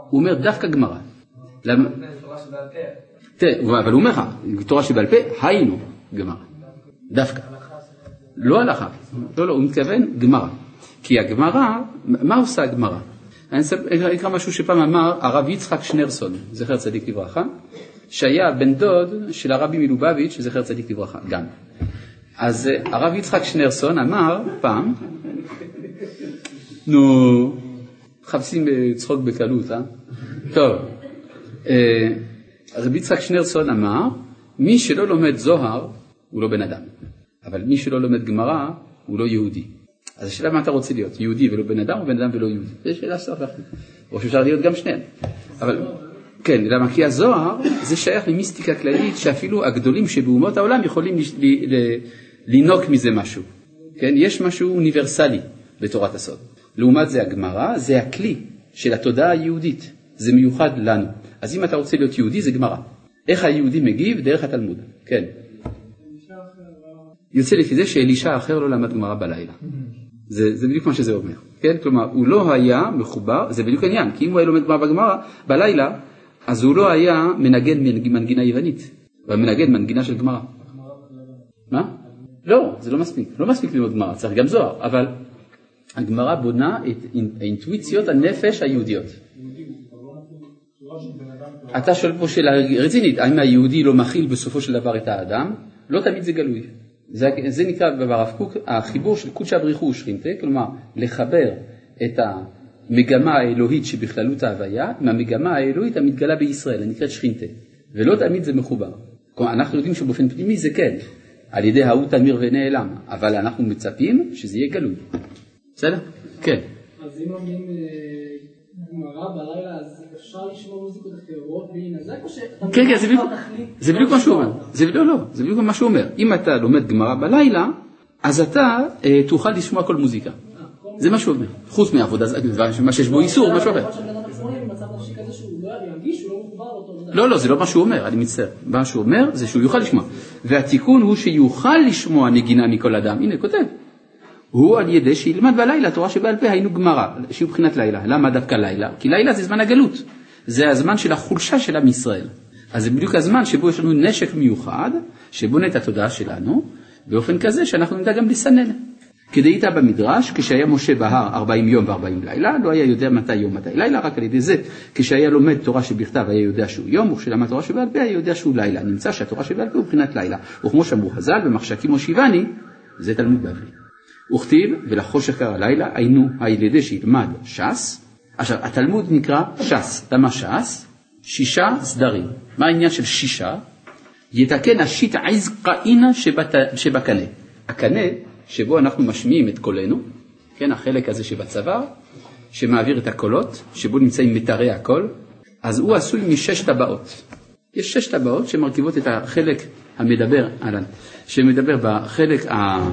[0.10, 0.97] הוא אומר דווקא גמרא.
[1.65, 1.89] למה?
[3.38, 4.22] תראה, אבל הוא אומר לך,
[4.67, 5.80] תורה שבעל פה, היינו
[6.15, 6.36] גמרא.
[7.12, 7.41] דווקא.
[8.38, 8.88] לא הלכה.
[9.38, 10.48] לא, לא, הוא מתכוון גמרא.
[11.04, 12.98] כי הגמרא, מה עושה הגמרא?
[13.52, 17.43] אני אקרא משהו שפעם אמר הרב יצחק שנרסון, זכר צדיק לברכה,
[18.10, 21.43] שהיה בן דוד של הרבי מלובביץ', זכר צדיק לברכה, גם.
[22.38, 24.93] אז אה, הרב יצחק שנרסון אמר פעם,
[26.88, 27.56] נו,
[28.24, 29.80] מחפשים אה, צחוק בקלות, אה?
[30.54, 30.76] טוב,
[31.69, 32.08] אה,
[32.75, 34.07] רבי יצחק שנרסון אמר,
[34.59, 35.88] מי שלא לומד זוהר
[36.29, 36.81] הוא לא בן אדם,
[37.45, 38.69] אבל מי שלא לומד גמרא
[39.05, 39.63] הוא לא יהודי.
[40.17, 42.67] אז השאלה מה אתה רוצה להיות, יהודי ולא בן אדם או בן אדם ולא יהודי?
[42.86, 43.45] זו שאלה סבבה.
[44.12, 44.99] או שאפשר להיות גם שניהם.
[45.62, 45.81] אבל,
[46.43, 46.89] כן, למה?
[46.93, 51.97] כי הזוהר זה שייך למיסטיקה כללית שאפילו הגדולים שבאומות העולם יכולים לש- ל- ל-
[52.47, 53.43] לינוק מזה משהו.
[53.99, 55.39] כן, יש משהו אוניברסלי
[55.81, 56.38] בתורת הסוד.
[56.77, 58.36] לעומת זה הגמרא זה הכלי
[58.73, 61.05] של התודעה היהודית, זה מיוחד לנו.
[61.43, 62.75] אז אם אתה רוצה להיות יהודי זה גמרא.
[63.27, 64.19] איך היהודי מגיב?
[64.19, 64.77] דרך התלמוד.
[65.06, 65.23] כן.
[67.34, 69.51] יוצא לפי זה שאלישע האחר לא למד גמרא בלילה.
[70.27, 71.75] זה, זה בדיוק מה שזה אומר, כן?
[71.84, 75.15] כלומר, הוא לא היה מחובר, זה בדיוק העניין, כי אם הוא היה לומד גמרא בגמרא
[75.47, 75.99] בלילה,
[76.47, 78.91] אז הוא לא היה מנגן מנג- מנגינה יוונית,
[79.25, 80.39] הוא היה מנגן מנגינה של גמרא.
[81.71, 81.95] מה?
[82.45, 85.06] לא, זה לא מספיק, לא מספיק ללמוד גמרא, צריך גם זוהר, אבל
[85.95, 89.06] הגמרא בונה את אינ- אינטואיציות הנפש היהודיות.
[91.77, 95.53] אתה שואל פה שאלה רצינית, האם היהודי לא מכיל בסופו של דבר את האדם?
[95.89, 96.62] לא תמיד זה גלוי.
[97.09, 101.51] זה, זה נקרא ברב קוק החיבור של קודשא בריחו ושכינתה, כלומר לחבר
[102.03, 107.45] את המגמה האלוהית שבכללות ההוויה עם המגמה האלוהית המתגלה בישראל, הנקראת שכינתה,
[107.93, 108.91] ולא תמיד זה מחובר.
[109.36, 110.95] כלומר, אנחנו יודעים שבאופן פנימי זה כן,
[111.51, 114.95] על ידי ההוא תמיר ונעלם, אבל אנחנו מצפים שזה יהיה גלוי.
[115.75, 115.97] בסדר?
[116.41, 116.59] כן.
[117.05, 118.38] אז אם לומדים אה,
[118.77, 123.23] גמרא בלילה, אז אפשר לשמוע מוזיקות אחרות בלי להינזק, או שאתה כן, כן, זה בדיוק,
[123.79, 124.51] זה מה שהוא אומר.
[124.73, 126.07] זה, לא, לא, זה בדיוק מה שהוא אומר.
[126.17, 127.67] אם אתה לומד גמרא בלילה,
[128.23, 130.31] אז אתה אה, תוכל לשמוע כל מוזיקה.
[130.97, 131.45] זה מה שהוא אומר.
[131.69, 133.86] חוץ מעבודה, זה מה שיש בו איסור, משהו אחר.
[134.03, 134.13] לא
[136.57, 137.13] לא.
[137.13, 138.47] לא, לא, זה לא מה שהוא אומר, אני מצטער.
[138.65, 140.03] מה שהוא אומר זה שהוא יוכל לשמוע.
[140.45, 143.17] והתיקון הוא שיוכל לשמוע נגינה מכל אדם.
[143.17, 143.63] הנה, כותב.
[144.53, 148.01] הוא על ידי שילמד בלילה תורה שבעל פה היינו גמרא, שהיא מבחינת לילה.
[148.05, 148.89] למה דווקא לילה?
[148.99, 150.03] כי לילה זה זמן הגלות.
[150.47, 152.27] זה הזמן של החולשה של עם ישראל.
[152.73, 154.91] אז זה בדיוק הזמן שבו יש לנו נשק מיוחד,
[155.31, 156.65] שבונה את התודעה שלנו,
[157.07, 158.71] באופן כזה שאנחנו נדע גם לסנן.
[159.31, 163.69] כדאיתא במדרש, כשהיה משה בהר 40 יום ו-40 לילה, לא היה יודע מתי יום מתי
[163.73, 164.55] לילה, רק על ידי זה,
[164.95, 168.55] כשהיה לומד תורה שבכתב היה יודע שהוא יום, וכשלמד תורה שבעל פה היה יודע שהוא
[168.55, 168.83] לילה.
[168.83, 170.37] נמצא שהתורה שבעל פה הוא מבחינת לילה.
[170.65, 172.45] וכמו שאמרו חז"ל, במחשכים הושיבני,
[172.99, 173.83] זה תלמוד בבלי.
[174.36, 178.05] וכתיב, ולחושך קרא לילה, היינו על ידי שילמד ש"ס.
[178.38, 180.07] עכשיו, התלמוד נקרא ש"ס.
[180.12, 180.86] למה ש"ס?
[181.23, 182.27] שישה סדרים.
[182.57, 183.55] מה העניין של שישה?
[184.33, 186.13] יתקן השיט עז קאינה
[186.75, 187.21] שבקנה.
[187.67, 188.01] הקנה
[188.47, 190.01] שבו אנחנו משמיעים את קולנו,
[190.57, 191.81] כן, החלק הזה שבצוואר,
[192.51, 195.13] שמעביר את הקולות, שבו נמצאים מיתרי הקול,
[195.63, 197.23] אז הוא עשוי משש טבעות.
[197.73, 199.57] יש שש טבעות שמרכיבות את החלק
[199.97, 200.47] המדבר,
[201.27, 202.89] שמדבר בחלק, ה...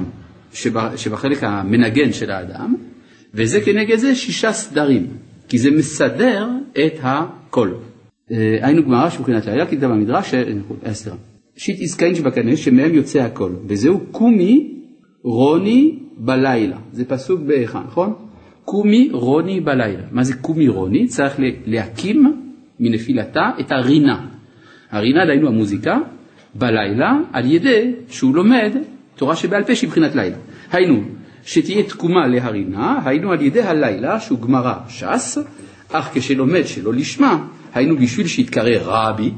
[0.52, 0.96] שב...
[0.96, 2.74] שבחלק המנגן של האדם,
[3.34, 5.06] וזה כנגד זה שישה סדרים,
[5.48, 7.74] כי זה מסדר את הקול.
[8.32, 11.16] אה, היינו גמרא שמבחינת לילה, כי כתב במדרש, אה, סליחה,
[11.56, 14.80] שיט עסקאין שבקנה, שמהם יוצא הקול, וזהו קומי
[15.22, 18.14] רוני בלילה, זה פסוק באחד, נכון?
[18.64, 20.02] קומי רוני בלילה.
[20.10, 21.06] מה זה קומי רוני?
[21.06, 21.34] צריך
[21.66, 22.32] להקים
[22.80, 24.26] מנפילתה את הרינה.
[24.90, 25.98] הרינה, דהיינו המוזיקה,
[26.54, 28.72] בלילה, על ידי שהוא לומד
[29.20, 30.36] תורה שבעל פה שהיא מבחינת לילה.
[30.72, 31.02] היינו,
[31.44, 35.38] שתהיה תקומה להרינה, היינו על ידי הלילה, שהוא גמרא ש"ס,
[35.92, 39.32] אך כשלומד שלא לשמה, היינו בשביל שיתקרא רבי,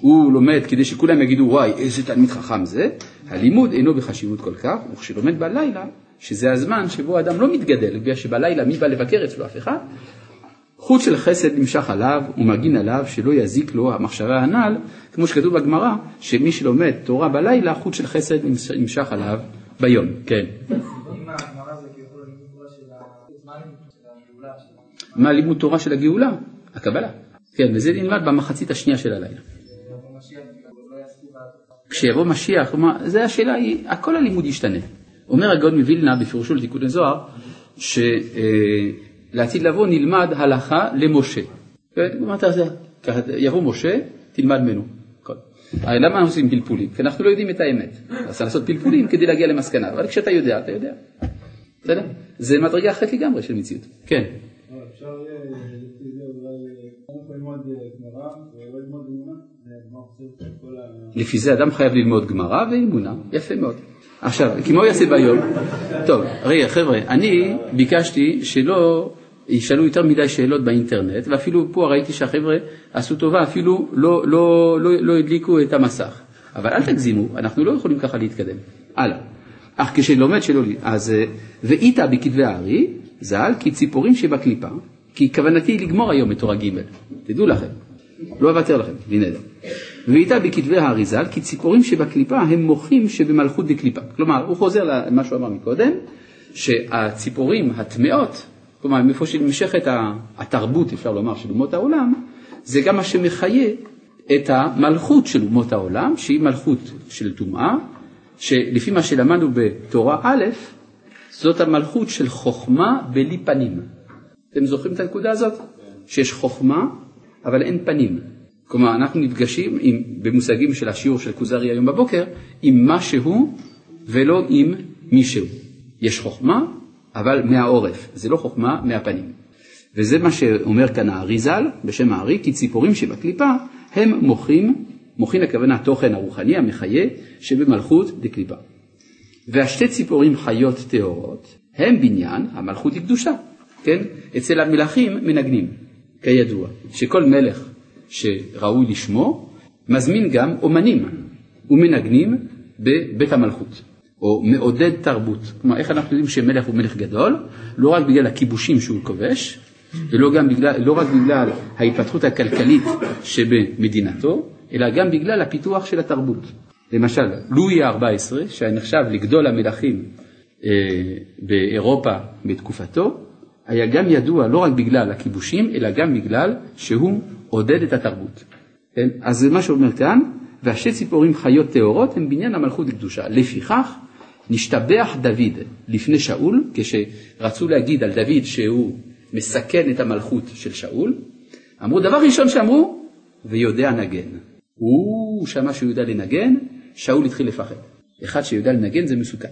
[0.00, 2.88] הוא לומד כדי שכולם יגידו וואי איזה תלמיד חכם זה,
[3.28, 5.84] הלימוד אינו בחשיבות כל כך, וכשלומד בלילה,
[6.18, 9.78] שזה הזמן שבו האדם לא מתגדל, בגלל שבלילה מי בא לבקר אצלו אף אחד,
[10.86, 14.76] חוט של חסד נמשך עליו ומגין עליו שלא יזיק לו המחשבה הנ"ל,
[15.12, 18.38] כמו שכתוב בגמרא, שמי שלומד תורה בלילה, חוט של חסד
[18.76, 19.38] נמשך עליו
[19.80, 20.06] ביום.
[20.26, 20.44] כן.
[20.68, 20.84] כאילו.
[25.16, 26.30] מה לימוד תורה של הגאולה?
[26.74, 27.08] הקבלה.
[27.54, 29.40] כן, וזה נלמד במחצית השנייה של הלילה.
[29.90, 29.96] לא
[31.90, 34.78] כשיבוא משיח, כלומר, זה השאלה היא, הכל הלימוד ישתנה.
[35.28, 37.24] אומר הגאון מווילנה בפירושו לתיקון הזוהר,
[39.34, 41.40] שלעתיד לבוא נלמד הלכה למשה.
[42.20, 42.46] מה אתה?
[43.02, 43.98] ככה, יבוא משה,
[44.32, 44.82] תלמד ממנו.
[45.82, 46.90] הרי למה אנחנו עושים פלפולים?
[46.90, 47.96] כי אנחנו לא יודעים את האמת.
[48.10, 50.92] אז צריך לעשות פלפולים כדי להגיע למסקנה, אבל כשאתה יודע, אתה יודע.
[51.82, 52.02] בסדר?
[52.38, 53.82] זה מדרגה אחרת לגמרי של מציאות.
[54.06, 54.24] כן.
[54.92, 55.40] אפשר יהיה
[55.76, 56.54] לפי זה אולי,
[57.10, 57.60] אני יכול ללמוד
[58.00, 59.32] גמרא ולא ללמוד אמונה,
[59.92, 61.20] מה חושב על כל ה...
[61.20, 63.76] לפי זה אדם חייב ללמוד גמרא ואמונה, יפה מאוד.
[64.20, 65.38] עכשיו, כי מה הוא יעשה ביום?
[66.06, 69.12] טוב, רגע, חבר'ה, אני ביקשתי שלא
[69.48, 72.56] ישאלו יותר מדי שאלות באינטרנט, ואפילו פה ראיתי שהחבר'ה
[72.92, 76.20] עשו טובה, אפילו לא, לא, לא, לא הדליקו את המסך.
[76.56, 78.56] אבל אל תגזימו, אנחנו לא יכולים ככה להתקדם.
[78.96, 79.18] הלאה.
[79.76, 81.24] אך כשלומד שלא, ל- אז אה,
[81.64, 82.86] ואיתה בכתבי הארי,
[83.20, 84.68] ז"ל, כי ציפורים שבקליפה,
[85.14, 86.70] כי כוונתי לגמור היום את תורה ג',
[87.26, 87.66] תדעו לכם.
[88.40, 89.38] לא אוותר לכם, הנה זה.
[90.08, 94.00] ואיתה בכתבי האריזל, כי ציפורים שבקליפה הם מוחים שבמלכות דקליפה.
[94.16, 95.90] כלומר, הוא חוזר למה שהוא אמר מקודם,
[96.54, 98.46] שהציפורים הטמעות,
[98.84, 99.82] כלומר, מאיפה שנמשכת
[100.38, 102.14] התרבות, אפשר לומר, של אומות העולם,
[102.64, 103.68] זה גם מה שמחיה
[104.34, 107.76] את המלכות של אומות העולם, שהיא מלכות של טומאה,
[108.38, 110.44] שלפי מה שלמדנו בתורה א',
[111.30, 113.80] זאת המלכות של חוכמה בלי פנים.
[114.52, 115.54] אתם זוכרים את הנקודה הזאת?
[116.06, 116.86] שיש חוכמה,
[117.44, 118.20] אבל אין פנים.
[118.68, 122.24] כלומר, אנחנו נפגשים עם, במושגים של השיעור של כוזרי היום בבוקר,
[122.62, 123.54] עם משהו
[124.06, 124.74] ולא עם
[125.12, 125.46] מישהו.
[126.00, 126.66] יש חוכמה,
[127.14, 129.32] אבל מהעורף, זה לא חוכמה מהפנים.
[129.96, 133.50] וזה מה שאומר כאן הארי ז"ל, בשם הארי, כי ציפורים שבקליפה
[133.92, 134.84] הם מוחים,
[135.18, 137.04] מוחין הכוונה התוכן הרוחני המחיה
[137.40, 138.54] שבמלכות דקליפה.
[139.48, 143.32] והשתי ציפורים חיות טהורות הם בניין, המלכות היא קדושה,
[143.84, 144.02] כן?
[144.36, 145.66] אצל המלכים מנגנים,
[146.22, 147.68] כידוע, שכל מלך
[148.08, 149.50] שראוי לשמו
[149.88, 151.08] מזמין גם אומנים
[151.70, 152.36] ומנגנים
[152.80, 153.82] בבית המלכות,
[154.24, 155.52] או מעודד תרבות.
[155.60, 157.36] כלומר, איך אנחנו יודעים שמלך הוא מלך גדול?
[157.78, 159.58] לא רק בגלל הכיבושים שהוא כובש,
[160.10, 162.82] ולא בגלל, לא רק בגלל ההתפתחות הכלכלית
[163.22, 166.52] שבמדינתו, אלא גם בגלל הפיתוח של התרבות.
[166.92, 170.04] למשל, לואי ה-14, שנחשב לגדול המלכים
[170.64, 170.70] אה,
[171.38, 173.20] באירופה בתקופתו,
[173.66, 178.44] היה גם ידוע לא רק בגלל הכיבושים, אלא גם בגלל שהוא עודד את התרבות.
[178.94, 179.08] כן?
[179.22, 180.20] אז זה מה שאומר כאן,
[180.62, 183.28] והשתי ציפורים חיות טהורות הם בניין המלכות לקדושה.
[183.28, 183.94] לפיכך,
[184.50, 188.98] נשתבח דוד לפני שאול, כשרצו להגיד על דוד שהוא
[189.32, 191.14] מסכן את המלכות של שאול,
[191.84, 193.04] אמרו, דבר ראשון שאמרו,
[193.44, 194.28] ויודע נגן.
[194.74, 196.54] הוא שמע שהוא יודע לנגן,
[196.94, 197.74] שאול התחיל לפחד.
[198.24, 199.48] אחד שיודע לנגן זה מסוכן.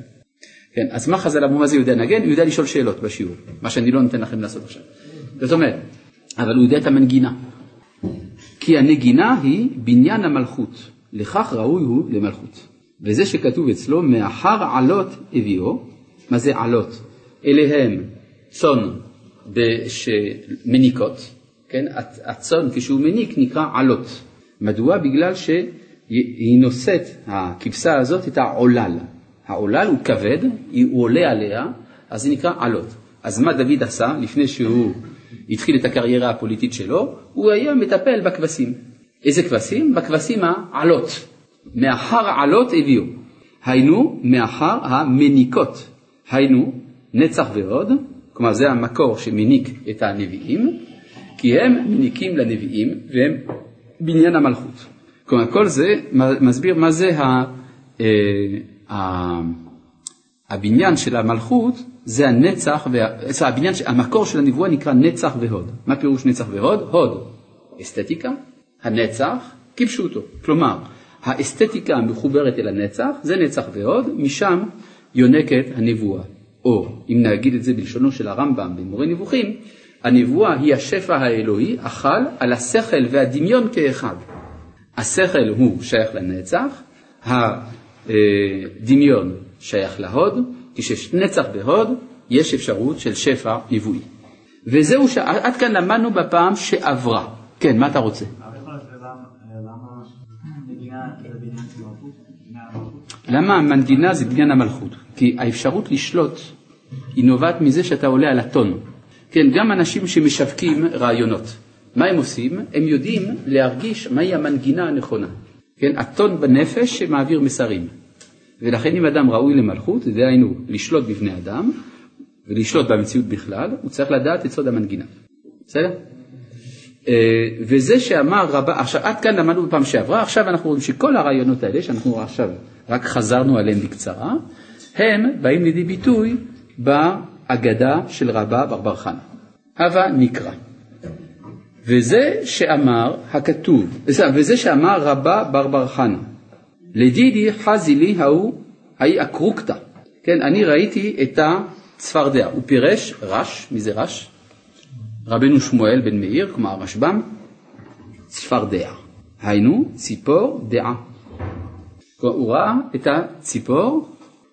[0.75, 2.23] כן, אז מה חז"ל אמרו מה זה יודע לנגן?
[2.23, 4.83] הוא יודע לשאול שאלות בשיעור, מה שאני לא נותן לכם לעשות עכשיו.
[5.41, 5.75] זאת אומרת,
[6.39, 7.35] אבל הוא יודע את המנגינה.
[8.61, 12.69] כי הנגינה היא בניין המלכות, לכך ראוי הוא למלכות.
[13.03, 15.83] וזה שכתוב אצלו, מאחר עלות הביאו,
[16.31, 17.03] מה זה עלות?
[17.47, 18.05] אלה הם
[18.51, 18.91] צאן
[19.89, 21.35] שמניקות,
[21.69, 21.85] כן?
[22.25, 24.23] הצאן כשהוא מניק נקרא עלות.
[24.61, 24.99] מדוע?
[24.99, 28.99] בגלל שהיא נושאת, הכבשה הזאת, את העולל.
[29.47, 30.39] העולל הוא כבד,
[30.91, 31.67] הוא עולה עליה,
[32.11, 32.87] אז זה נקרא עלות.
[33.23, 34.93] אז מה דוד עשה לפני שהוא
[35.51, 38.75] התחיל את הקריירה הפוליטית שלו, הוא היה מטפל בכבשים.
[39.25, 39.95] איזה כבשים?
[39.95, 41.29] בכבשים העלות.
[41.75, 43.03] מאחר עלות הביאו.
[43.65, 45.89] היינו, מאחר המניקות.
[46.31, 46.73] היינו,
[47.15, 47.93] נצח ועוד,
[48.33, 50.79] כלומר זה המקור שמניק את הנביאים,
[51.39, 53.57] כי הם מניקים לנביאים והם
[54.01, 54.87] בניין המלכות.
[55.25, 55.95] כלומר כל זה
[56.41, 57.45] מסביר מה זה ה,
[58.01, 58.07] אה,
[58.91, 59.41] ה,
[60.51, 63.07] הבניין של המלכות, זה הנצח, וה,
[63.47, 65.71] הבניין, המקור של הנבואה נקרא נצח והוד.
[65.87, 66.89] מה פירוש נצח והוד?
[66.91, 67.27] הוד,
[67.81, 68.31] אסתטיקה,
[68.83, 70.21] הנצח, כפשוטו.
[70.45, 70.79] כלומר,
[71.23, 74.63] האסתטיקה המחוברת אל הנצח, זה נצח והוד, משם
[75.15, 76.23] יונקת הנבואה.
[76.65, 79.57] או אם נגיד את זה בלשונו של הרמב"ם במורה נבוכים,
[80.05, 84.15] הנבואה היא השפע האלוהי החל על השכל והדמיון כאחד.
[84.97, 86.83] השכל הוא שייך לנצח,
[87.25, 90.39] הדמיון שייך להוד,
[90.75, 91.89] כשיש נצח בהוד
[92.31, 93.99] יש אפשרות של שפע נבואי.
[94.67, 95.19] וזהו, ש...
[95.19, 97.29] עד כאן למדנו בפעם שעברה.
[97.61, 98.25] כן, מה אתה רוצה?
[103.33, 104.91] למה המנגינה זה בניין המלכות?
[105.17, 106.41] כי האפשרות לשלוט
[107.17, 108.79] היא נובעת מזה שאתה עולה על הטון.
[109.31, 111.57] כן, גם אנשים שמשווקים רעיונות,
[111.97, 112.61] מה הם עושים?
[112.75, 115.27] הם יודעים להרגיש מהי המנגינה הנכונה.
[115.77, 117.87] כן, הטון בנפש שמעביר מסרים.
[118.63, 121.71] ולכן אם אדם ראוי למלכות, דהיינו לשלוט בבני אדם
[122.49, 125.05] ולשלוט במציאות בכלל, הוא צריך לדעת את סוד המנגינה.
[125.67, 125.91] בסדר?
[127.09, 131.63] אה, וזה שאמר רבה, עכשיו עד כאן למדנו בפעם שעברה, עכשיו אנחנו רואים שכל הרעיונות
[131.63, 132.49] האלה, שאנחנו עכשיו
[132.89, 134.33] רק חזרנו עליהם בקצרה,
[134.95, 136.37] הם באים לידי ביטוי
[136.79, 139.19] בהגדה של רבה ברבר חנה.
[139.79, 140.53] הווה נקרא.
[141.87, 143.99] וזה שאמר הכתוב,
[144.35, 146.19] וזה שאמר רבה ברבר חנה,
[146.95, 148.55] לדידי חזי לי ההוא,
[148.99, 149.75] ההיא אקרוקתא.
[150.25, 152.47] כן, אני ראיתי את הצפרדע.
[152.47, 154.32] הוא פירש רש, מי זה רש?
[155.27, 157.21] רבנו שמואל בן מאיר, כלומר הרשב"ם,
[158.27, 158.91] צפרדע.
[159.43, 160.95] היינו ציפור דעה.
[162.21, 164.09] כלומר, הוא ראה את הציפור,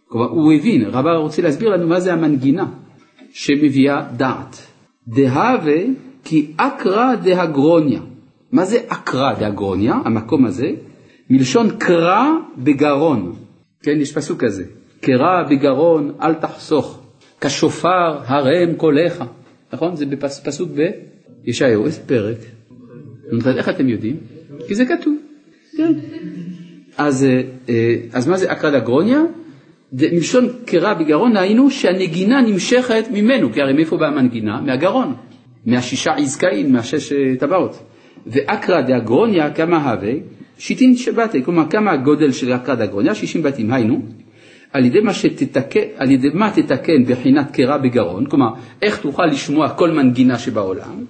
[0.08, 2.66] כלומר הוא הבין, רבא רוצה להסביר לנו מה זה המנגינה
[3.34, 4.68] שמביאה דעת.
[5.08, 5.82] דהווה
[6.24, 8.02] כי אקרא דהגרוניה.
[8.52, 9.94] מה זה אקרא דהגרוניה?
[10.06, 10.72] המקום הזה
[11.30, 12.24] מלשון קרא
[12.58, 13.36] בגרון,
[13.84, 14.64] כן, יש פסוק כזה,
[15.02, 17.00] קרא בגרון אל תחסוך,
[17.42, 19.24] כשופר הרם קולך,
[19.74, 19.96] נכון?
[19.96, 20.70] זה בפסוק
[21.44, 22.38] בישעיהו, איזה פרק?
[23.58, 24.18] איך אתם יודעים?
[24.68, 25.16] כי זה כתוב,
[25.78, 25.94] כן.
[26.98, 29.22] אז, אה, אה, אז מה זה אקרא דגרוניה?
[29.94, 34.62] מלשון קרא בגרון היינו שהנגינה נמשכת ממנו, כי הרי מאיפה באה המנגינה?
[34.62, 35.14] מהגרון,
[35.66, 37.84] מהשישה עזקאים, מהשש אה, טבעות.
[38.28, 40.14] ואקרא דאגרוניה כמה הווה
[40.58, 43.16] שיטין שבתי, כלומר כמה הגודל של אקרא דגרוניה?
[43.16, 44.02] 60 בתים, היינו,
[44.74, 48.50] על ידי מה שתתקן, על ידי מה תתקן בחינת קרע בגרון, כלומר
[48.82, 51.06] איך תוכל לשמוע כל מנגינה שבעולם,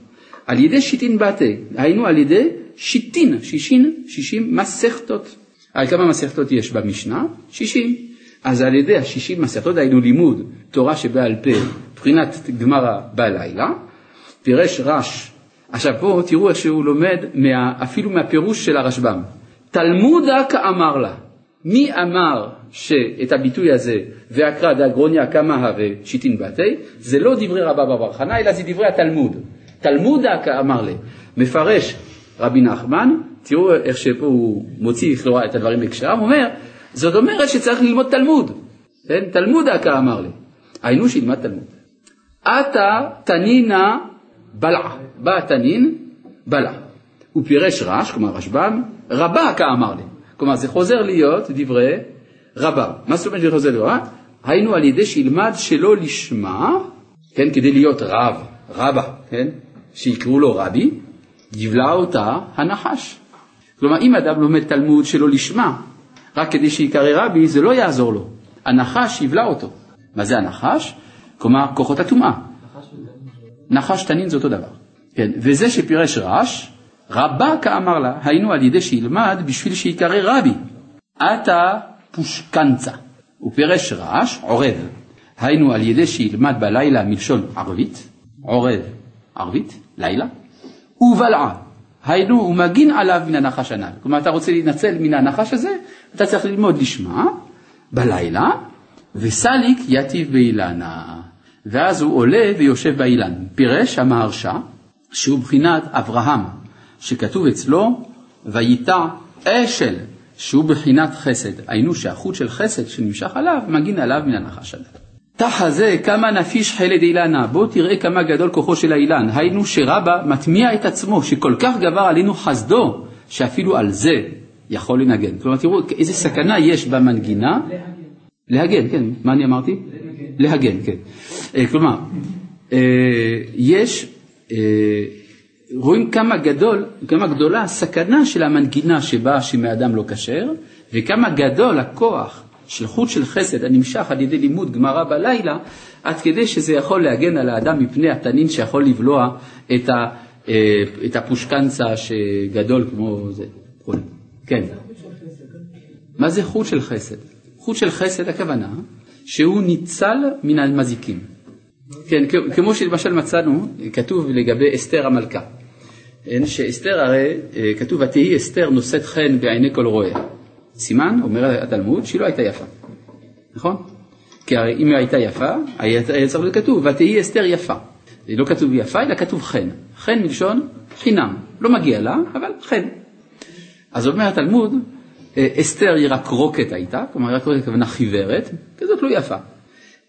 [0.48, 5.36] על ידי שיטין בתי, היינו על ידי שיטין, שישין, שישים מסכתות.
[5.74, 7.26] על כמה מסכתות יש במשנה?
[7.52, 7.96] שישים.
[8.44, 10.42] אז על ידי השישים מסכתות, היינו לימוד
[10.72, 11.50] תורה שבעל פה,
[11.96, 13.70] בחינת גמרא בלילה,
[14.44, 15.32] פירש רש.
[15.72, 19.22] עכשיו פה תראו איך שהוא לומד מה, אפילו מהפירוש של הרשב"ם.
[19.72, 21.29] תלמודה כאמר לה.
[21.66, 23.96] מי אמר שאת הביטוי הזה,
[24.32, 28.88] ואקרא דאגרוניה כמה הווה שיטין בתי, זה לא דברי רבא בר חנה, אלא זה דברי
[28.88, 29.36] התלמוד.
[29.80, 30.92] תלמודה כאמר לה.
[31.38, 31.96] מפרש
[32.40, 33.10] רבי נחמן,
[33.44, 36.48] תראו איך שפה הוא מוציא לכאורה את הדברים בהקשרם, הוא אומר,
[36.94, 38.52] זאת אומרת שצריך ללמוד תלמוד,
[39.08, 39.24] כן?
[39.32, 40.30] תלמודה כאמר לי.
[40.84, 41.64] היינו שילמד תלמוד.
[42.46, 43.98] עתה תנינה
[44.54, 45.96] בלע, בא תנין,
[46.48, 46.72] בלע.
[47.34, 50.04] הוא פירש רש, כלומר רשב"ם, רבה כאמר לי.
[50.40, 51.94] כלומר זה חוזר להיות דברי
[52.58, 52.92] רבה.
[53.08, 54.02] מה זאת אומרת שזה חוזר להיות?
[54.44, 56.78] היינו על ידי שילמד שלא לשמה,
[57.36, 58.36] כן, כדי להיות רב,
[58.76, 59.48] רבה, כן,
[59.94, 60.92] שיקראו לו רבי,
[61.56, 63.16] יבלע אותה הנחש.
[63.80, 65.82] כלומר אם אדם לומד תלמוד שלא לשמה,
[66.38, 68.28] רק כדי שיקרא רבי, זה לא יעזור לו.
[68.66, 69.70] הנחש יבלע אותו.
[70.16, 70.96] מה זה הנחש?
[71.38, 72.32] כלומר כוחות הטומאה.
[73.70, 74.72] נחש תנין זה אותו דבר.
[75.16, 76.72] כן, וזה שפירש רש,
[77.10, 80.54] רבה כאמר לה, היינו על ידי שילמד בשביל שיקרא רבי.
[81.20, 81.74] עתה
[82.12, 82.92] פושקנצה.
[83.38, 84.76] הוא פירש רש, עורב.
[85.40, 88.10] היינו על ידי שילמד בלילה מלשון ערבית,
[88.42, 88.82] עורב,
[89.36, 90.26] ערבית, לילה,
[91.02, 91.56] ובלעה.
[92.06, 93.92] היינו, הוא מגין עליו מן הנחש הנ"ל.
[94.04, 95.76] כלומר, אתה רוצה להינצל מן הנחש הזה,
[96.16, 97.26] אתה צריך ללמוד לשמה
[97.92, 98.52] בלילה,
[99.16, 101.22] וסליק יתיב באילנה.
[101.66, 103.34] ואז הוא עולה ויושב באילן.
[103.56, 104.54] פירש המהרש"א,
[105.12, 106.42] שהוא בחינת אברהם,
[107.00, 108.02] שכתוב אצלו,
[108.46, 109.06] וייטע
[109.46, 109.96] אשל,
[110.38, 111.52] שהוא בחינת חסד.
[111.68, 114.88] היינו שהחוט של חסד שנמשך עליו, מגין עליו מן הנחש עליו.
[115.36, 120.22] תחה זה כמה נפיש חלד אילנה, בוא תראה כמה גדול כוחו של האילן, היינו שרבה
[120.26, 124.12] מטמיע את עצמו, שכל כך גבר עלינו חסדו, שאפילו על זה
[124.70, 125.38] יכול לנגן.
[125.42, 127.60] כלומר, תראו איזה סכנה יש במנגינה.
[128.50, 129.76] להגן, כן, מה אני אמרתי?
[130.40, 130.96] להגן, כן.
[131.56, 131.98] אה, כלומר,
[132.74, 132.78] אה,
[133.56, 134.08] יש,
[134.52, 134.58] אה,
[135.76, 140.52] רואים כמה גדול, כמה גדולה הסכנה של המנגינה שבאה שמאדם לא כשר,
[140.94, 145.58] וכמה גדול הכוח של חוט של חסד הנמשך על ידי לימוד גמרא בלילה,
[146.04, 149.38] עד כדי שזה יכול להגן על האדם מפני התנין שיכול לבלוע
[149.76, 149.94] את, ה,
[151.06, 153.46] את הפושקנצה שגדול כמו זה.
[154.48, 154.64] כן.
[156.18, 157.16] מה זה חוט של חסד?
[157.58, 158.70] חוט של חסד הכוונה
[159.26, 161.20] שהוא ניצל מן המזיקים.
[162.08, 162.24] כן,
[162.56, 165.59] כמו שלמשל מצאנו, כתוב לגבי אסתר המלכה.
[166.26, 170.12] כן, שאסתר הרי, אה, כתוב, ותהי אסתר נושאת חן בעיני כל רועה.
[170.76, 172.66] סימן, אומר התלמוד, שהיא לא הייתה יפה.
[173.56, 173.76] נכון?
[174.46, 177.74] כי הרי אם היא הייתה יפה, היה צריך להיות כתוב, ותהי אסתר יפה.
[178.30, 179.70] לא כתוב יפה, אלא כתוב חן.
[179.98, 180.68] חן מלשון
[180.98, 181.38] חינם.
[181.62, 182.82] לא מגיע לה, אבל חן.
[183.92, 184.74] אז אומר התלמוד,
[185.38, 189.36] אה, אסתר היא רק רוקת הייתה, כלומר רק רוקת הכוונה חיוורת, כזאת לא יפה.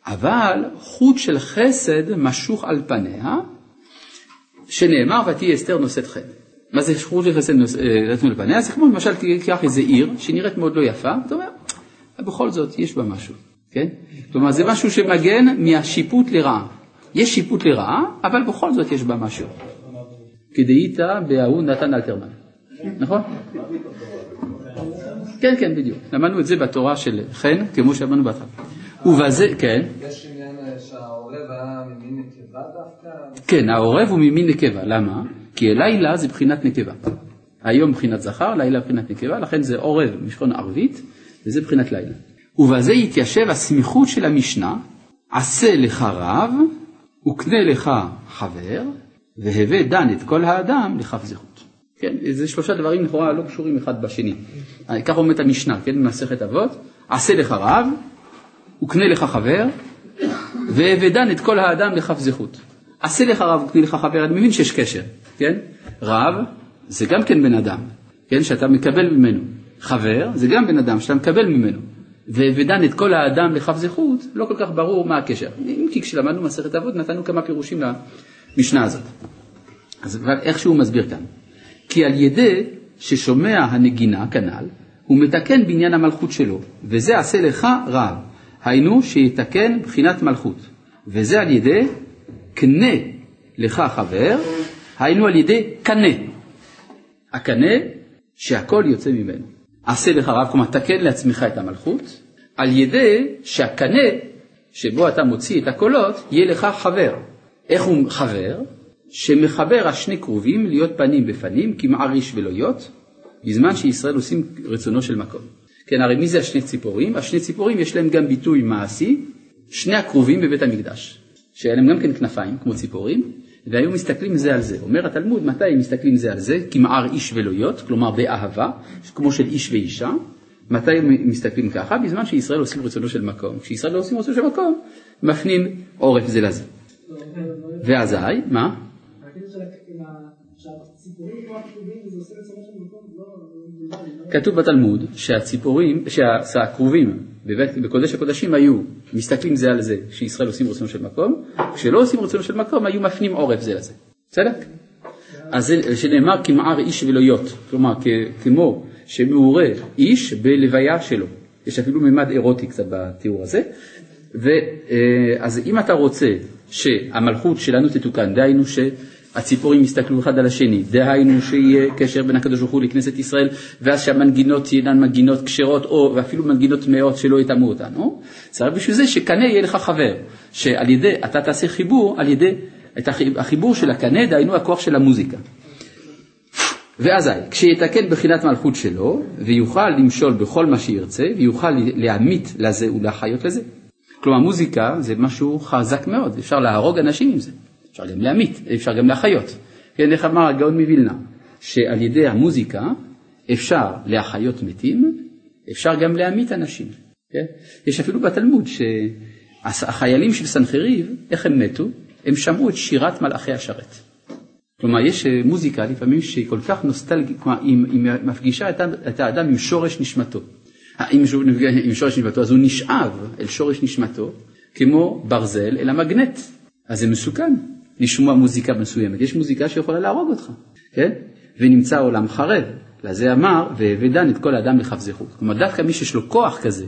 [0.07, 3.37] אבל חוט של חסד משוך על פניה,
[4.71, 6.21] שנאמר ותהי אסתר נושאת חן.
[6.73, 8.61] מה זה חוט של חסד נושאת אה, על פניה?
[8.61, 11.49] זה כמו למשל תיקח איזה עיר שנראית מאוד לא יפה, אתה אומר,
[12.19, 13.35] בכל זאת יש בה משהו,
[13.71, 13.87] כן?
[14.33, 16.67] כלומר זה משהו שמגן מהשיפוט לרעה.
[17.15, 19.47] יש שיפוט לרעה, אבל בכל זאת יש בה משהו.
[20.55, 22.29] כדאיתא בהוא נתן אלתרמן.
[22.99, 23.21] נכון?
[25.41, 25.99] כן, כן, בדיוק.
[26.13, 28.47] למדנו את זה בתורה של חן, כמו שאמרנו בהתחלה.
[29.07, 29.83] ובזה, כן.
[30.09, 30.85] יש עניין ממין נקבה
[31.31, 31.80] דווקא?
[33.47, 34.85] כן, העורב הוא ממין נקבה.
[34.85, 35.23] למה?
[35.57, 36.93] כי לילה זה בחינת נקבה.
[37.63, 41.03] היום בחינת זכר, לילה בחינת נקבה, לכן זה עורב משכון ערבית,
[41.47, 42.13] וזה בחינת לילה.
[42.59, 44.77] ובזה יתיישב הסמיכות של המשנה,
[45.31, 46.51] עשה לך רב,
[47.29, 47.91] וקנה לך
[48.29, 48.83] חבר,
[49.39, 51.65] והווה דן את כל האדם לכף זכות.
[51.99, 54.35] כן, זה שלושה דברים לכאורה לא קשורים אחד בשני.
[55.05, 56.71] ככה אומרת המשנה, כן, במסכת אבות,
[57.09, 57.87] עשה לך רב,
[58.83, 59.67] וקנה לך חבר,
[60.69, 62.61] ואבדן את כל האדם לכף זכות.
[63.01, 65.03] עשה לך רב וקנה לך חבר, אני מבין שיש קשר,
[65.39, 65.59] כן?
[66.03, 66.35] רב
[66.89, 67.79] זה גם כן בן אדם,
[68.29, 69.41] כן, שאתה מקבל ממנו.
[69.81, 71.79] חבר זה גם בן אדם שאתה מקבל ממנו.
[72.29, 75.49] ואבדן את כל האדם לכף זכות, לא כל כך ברור מה הקשר.
[75.67, 77.83] אם כי כשלמדנו מסכת אבות נתנו כמה פירושים
[78.57, 79.03] למשנה הזאת.
[80.03, 81.23] אז איך שהוא מסביר כאן.
[81.89, 82.65] כי על ידי
[82.99, 84.65] ששומע הנגינה כנ"ל,
[85.07, 88.15] הוא מתקן בעניין המלכות שלו, וזה עשה לך רב,
[88.65, 90.67] היינו שיתקן בחינת מלכות,
[91.07, 91.87] וזה על ידי
[92.61, 92.95] קנה
[93.59, 94.39] לך חבר,
[94.99, 96.09] היינו על ידי קנה.
[97.33, 97.75] הקנה
[98.37, 99.45] שהכל יוצא ממנו.
[99.85, 102.21] עשה לך רב, כלומר תקן לעצמך את המלכות,
[102.57, 104.09] על ידי שהקנה
[104.73, 107.15] שבו אתה מוציא את הקולות, יהיה לך חבר.
[107.69, 108.61] איך הוא חבר?
[109.11, 112.91] שמחבר השני קרובים להיות פנים בפנים, כמעריש ולא יות,
[113.45, 115.43] בזמן שישראל עושים רצונו של מקום.
[115.87, 117.17] כן, הרי מי זה השני ציפורים?
[117.17, 119.21] השני ציפורים יש להם גם ביטוי מעשי,
[119.71, 121.21] שני הקרובים בבית המקדש,
[121.53, 123.33] שהיה להם גם כן כנפיים, כמו ציפורים,
[123.67, 124.81] והיו מסתכלים זה על זה.
[124.81, 126.59] אומר התלמוד, מתי הם מסתכלים זה על זה?
[126.71, 128.71] כמער איש ולא יות, כלומר באהבה,
[129.15, 130.11] כמו של איש ואישה.
[130.71, 131.99] מתי הם מסתכלים ככה?
[131.99, 133.59] בזמן שישראל עושים רצונו של מקום.
[133.59, 134.81] כשישראל לא עושים רצונו של מקום,
[135.23, 136.63] מפנים עורף זה לזה.
[137.85, 138.17] ואזי,
[138.51, 138.75] מה?
[144.31, 146.05] כתוב בתלמוד שהציפורים,
[146.45, 147.19] שהכרובים
[147.83, 148.81] בקודש הקודשים היו
[149.13, 153.01] מסתכלים זה על זה, שישראל עושים רצונו של מקום, כשלא עושים רצונו של מקום היו
[153.01, 153.93] מפנים עורף זה לזה.
[154.31, 154.51] בסדר?
[155.53, 157.95] אז זה שנאמר כמער איש ולא יות, כלומר
[158.43, 159.67] כמו שמעורה
[159.99, 161.27] איש בלוויה שלו,
[161.67, 163.63] יש אפילו ממד אירוטי קצת בתיאור הזה,
[164.35, 166.29] ואז אם אתה רוצה
[166.71, 168.63] שהמלכות שלנו תתוקן, דהיינו
[169.35, 173.49] הציפורים יסתכלו אחד על השני, דהיינו שיהיה קשר בין הקדוש ברוך הוא לכנסת ישראל,
[173.83, 178.23] ואז שהמנגינות תהיינה מנגינות כשרות, או ואפילו מנגינות טמאות שלא יטמאו אותנו.
[178.51, 180.15] צריך בשביל זה שקנה יהיה לך חבר,
[180.53, 182.55] שעל ידי, אתה תעשה חיבור על ידי,
[182.99, 185.37] את החיבור של הקנה, דהיינו הכוח של המוזיקה.
[186.99, 193.61] ואזי, כשיתקן בחינת מלכות שלו, ויוכל למשול בכל מה שירצה, ויוכל להמית לזה ולהחיות לזה.
[194.21, 197.51] כלומר מוזיקה זה משהו חזק מאוד, אפשר להרוג אנשים עם זה.
[198.03, 199.57] אפשר גם להמית, אפשר גם להחיות.
[199.95, 201.15] כן, איך אמר הגאון מווילנה,
[201.61, 202.83] שעל ידי המוזיקה
[203.53, 205.29] אפשר להחיות מתים,
[205.71, 206.87] אפשר גם להמית אנשים.
[207.33, 207.45] כן?
[207.87, 211.89] יש אפילו בתלמוד שהחיילים של סנחריב, איך הם מתו?
[212.27, 213.95] הם שמעו את שירת מלאכי השרת.
[214.81, 217.77] כלומר, יש אה, מוזיקה לפעמים שהיא כל כך נוסטלגית, כלומר, היא,
[218.23, 218.71] מפגישה
[219.09, 220.41] את האדם עם שורש נשמתו.
[221.11, 221.27] עם
[221.95, 224.33] שורש נשמתו, אז הוא נשאב אל שורש נשמתו,
[224.75, 226.39] כמו ברזל אלא מגנט,
[226.89, 227.55] אז זה מסוכן
[228.01, 230.51] לשמוע מוזיקה מסוימת, יש מוזיקה שיכולה להרוג אותך,
[230.93, 231.11] כן?
[231.61, 232.65] ונמצא עולם חרב,
[233.05, 235.29] לזה אמר, ודן את כל האדם לכף זכות.
[235.39, 236.87] כלומר, דווקא מי שיש לו כוח כזה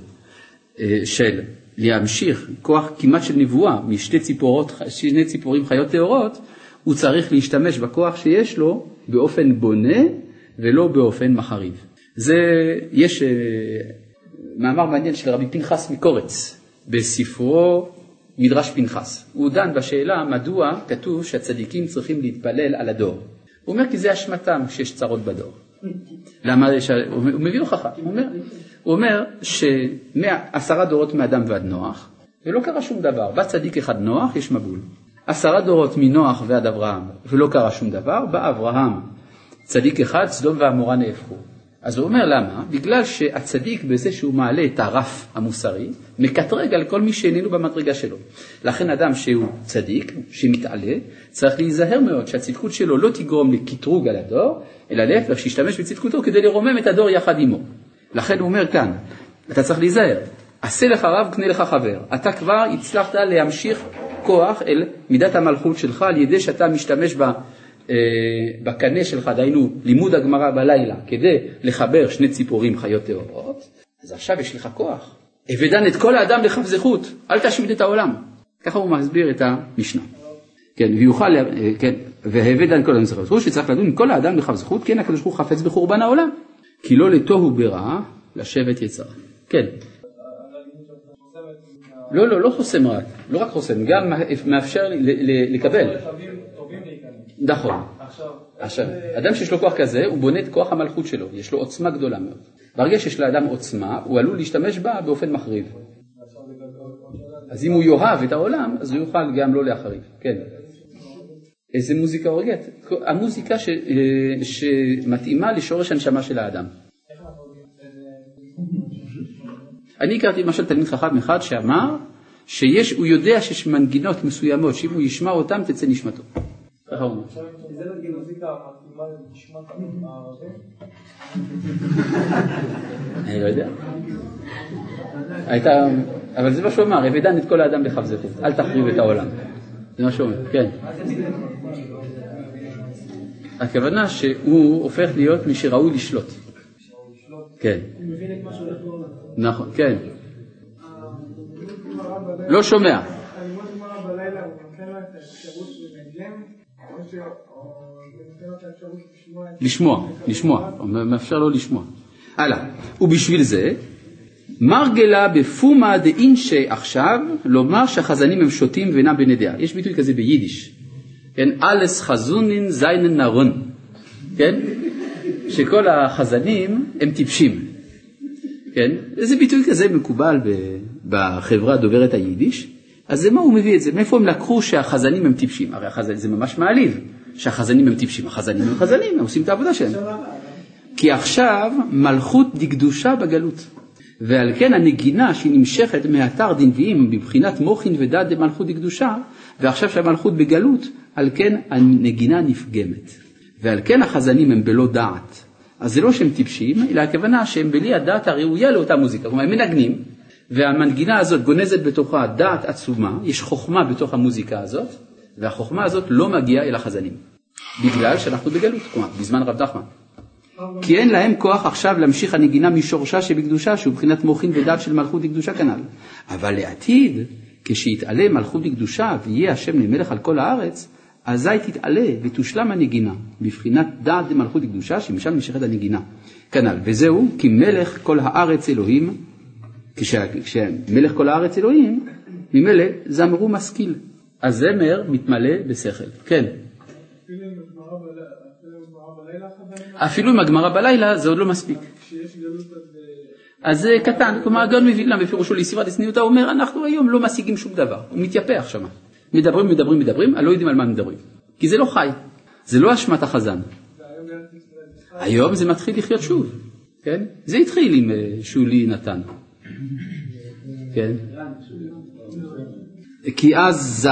[0.81, 1.41] אה, של
[1.79, 6.39] להמשיך, כוח כמעט של נבואה משתי ציפורות, שני ציפורים חיות טהורות,
[6.85, 10.03] הוא צריך להשתמש בכוח שיש לו באופן בונה
[10.59, 11.85] ולא באופן מחריב.
[12.17, 12.35] זה,
[12.93, 13.25] יש uh,
[14.57, 17.89] מאמר מעניין של רבי פנחס מקורץ בספרו
[18.39, 19.31] מדרש פנחס.
[19.33, 23.21] הוא דן בשאלה מדוע כתוב שהצדיקים צריכים להתפלל על הדור.
[23.65, 25.53] הוא אומר כי זה אשמתם שיש צרות בדור.
[26.45, 26.69] למה,
[27.11, 28.25] הוא מביא הוכחה, הוא אומר,
[28.83, 32.11] הוא אומר שעשרה דורות מאדם ועד נוח,
[32.47, 34.79] ולא קרה שום דבר, בא צדיק אחד נוח, יש מבול.
[35.27, 38.93] עשרה דורות מנוח ועד אברהם, ולא קרה שום דבר, בא אברהם,
[39.65, 41.35] צדיק אחד, סדום ועמורה נהפכו.
[41.83, 42.65] אז הוא אומר למה?
[42.71, 48.17] בגלל שהצדיק בזה שהוא מעלה את הרף המוסרי, מקטרג על כל מי שאיננו במדרגה שלו.
[48.65, 50.93] לכן אדם שהוא צדיק, שמתעלה,
[51.31, 56.43] צריך להיזהר מאוד שהצדקות שלו לא תגרום לקטרוג על הדור, אלא להפך, שישתמש בצדקותו כדי
[56.43, 57.61] לרומם את הדור יחד עמו.
[58.15, 58.93] לכן הוא אומר כאן,
[59.53, 60.19] אתה צריך להיזהר,
[60.63, 62.01] עשה לך רב, קנה לך חבר.
[62.15, 63.85] אתה כבר הצלחת להמשיך
[64.23, 67.33] כוח אל מידת המלכות שלך על ידי שאתה משתמש בה.
[67.91, 67.97] אה,
[68.63, 73.69] בקנה שלך, דהיינו לימוד הגמרא בלילה, כדי לחבר שני ציפורים חיות טהורות,
[74.03, 75.17] אז עכשיו יש לך כוח.
[75.55, 78.15] אבדן את כל האדם לכף זכות, אל תשמיד את העולם.
[78.63, 80.03] ככה הוא מסביר את המשנה.
[80.77, 81.43] כן, ויוכל, אה,
[81.79, 85.39] כן, והבדן כל האדם לכף זכות, שצריך לדון כל האדם לכף זכות, כן הקדוש ברוך
[85.39, 86.31] הוא חפץ בחורבן העולם.
[86.83, 88.01] כי לא לתוהו ברע,
[88.37, 89.13] לשבת יצרה.
[89.49, 89.67] כן.
[92.13, 94.13] לא, לא, לא חוסם רק, לא רק חוסם, גם
[94.47, 94.83] מאפשר
[95.49, 95.97] לקבל.
[97.39, 97.75] נכון.
[98.59, 101.91] עכשיו, אדם שיש לו כוח כזה, הוא בונה את כוח המלכות שלו, יש לו עוצמה
[101.91, 102.41] גדולה מאוד.
[102.77, 105.67] ברגע שיש לאדם עוצמה, הוא עלול להשתמש בה באופן מחריב.
[107.51, 110.37] אז אם הוא יאהב את העולם, אז הוא יוכל גם לא להחריב, כן.
[111.75, 112.67] איזה מוזיקה הורגת?
[113.07, 116.65] המוזיקה ש, אה, שמתאימה לשורש הנשמה של האדם.
[120.01, 121.97] אני הכרתי למשל תלמיד חכם אחד שאמר
[122.47, 126.23] שיש, הוא יודע שיש מנגינות מסוימות שאם הוא ישמע אותן תצא נשמתו.
[133.27, 133.69] אני לא יודע.
[135.47, 135.71] הייתה,
[136.37, 139.27] אבל זה מה שהוא אמר, אבדן את כל האדם לכף זכות, אל תחריב את העולם.
[139.97, 140.71] זה מה שהוא אומר, כן.
[143.61, 146.31] הכוונה שהוא הופך להיות מי שראוי לשלוט.
[147.59, 147.79] כן.
[149.37, 149.97] נכון, כן.
[152.49, 153.22] לא שומע.
[159.61, 161.85] לשמוע, לשמוע, מאפשר לו לשמוע.
[162.37, 162.65] הלאה,
[163.01, 163.75] ובשביל זה,
[164.61, 169.63] מרגלה בפומה דאינשי עכשיו, לומר שהחזנים הם שוטים ואינם בני דעה.
[169.63, 170.73] יש ביטוי כזה ביידיש,
[171.35, 173.63] כן, אלס חזונין זיינן נרון,
[174.37, 174.61] כן,
[175.49, 177.67] שכל החזנים הם טיפשים,
[178.75, 180.37] כן, איזה ביטוי כזה מקובל
[181.09, 182.69] בחברה דוברת היידיש,
[183.09, 183.93] אז למה הוא מביא את זה?
[183.93, 185.75] מאיפה הם לקחו שהחזנים הם טיפשים?
[185.75, 186.13] הרי החז...
[186.15, 187.01] זה ממש מעליב
[187.35, 188.27] שהחזנים הם טיפשים.
[188.27, 189.93] החזנים הם חזנים, הם עושים את העבודה שלהם.
[190.97, 193.67] כי עכשיו מלכות דקדושה בגלות.
[194.21, 199.17] ועל כן הנגינה שהיא נמשכת מאתר דנביאים מבחינת מוחין ודעת דמלכות דקדושה,
[199.61, 203.11] ועכשיו שהמלכות בגלות, על כן הנגינה נפגמת.
[203.63, 205.45] ועל כן החזנים הם בלא דעת.
[205.81, 209.29] אז זה לא שהם טיפשים, אלא הכוונה שהם בלי הדעת הראויה לאותה מוזיקה.
[209.29, 209.99] כלומר, הם מנגנים,
[210.53, 214.89] והמנגינה הזאת גונזת בתוכה דעת עצומה, יש חוכמה בתוך המוזיקה הזאת,
[215.39, 217.13] והחוכמה הזאת לא מגיעה אל החזנים,
[217.85, 219.83] בגלל שאנחנו בגלות, כלומר, בזמן רב נחמן.
[220.83, 225.23] כי אין להם כוח עכשיו להמשיך הנגינה משורשה שבקדושה, שהוא מבחינת מוחין ודעת של מלכות
[225.23, 225.81] דקדושה כנ"ל.
[226.29, 227.17] אבל לעתיד,
[227.65, 230.89] כשיתעלה מלכות דקדושה ויהיה השם למלך על כל הארץ,
[231.25, 236.01] אזי תתעלה ותושלם הנגינה, בבחינת דעת דמלכות דקדושה, שמשם נמשכת הנגינה.
[236.53, 239.17] כנ"ל, וזהו כי מלך כל הארץ אלוהים
[239.97, 242.07] כשמלך כל הארץ אלוהים,
[242.55, 243.95] ממילא זמרו משכיל.
[244.43, 246.05] הזמר מתמלא בשכל.
[246.27, 246.45] כן.
[249.95, 251.79] אפילו עם הגמרא בלילה זה עוד לא מספיק.
[253.63, 257.73] אז זה קטן, כלומר הגאון מווילנה בפירושו לסביבת הצניעותה אומר אנחנו היום לא משיגים שום
[257.75, 258.85] דבר, הוא מתייפח שם.
[259.33, 261.19] מדברים, מדברים, מדברים, אני לא יודעים על מה מדברים.
[261.59, 262.09] כי זה לא חי,
[262.65, 263.61] זה לא אשמת החזן.
[265.13, 266.53] היום זה מתחיל לחיות שוב,
[267.03, 267.25] כן?
[267.47, 269.21] זה התחיל עם אה, שולי נתן.
[270.95, 271.13] כן?
[273.37, 274.09] כי אז זי,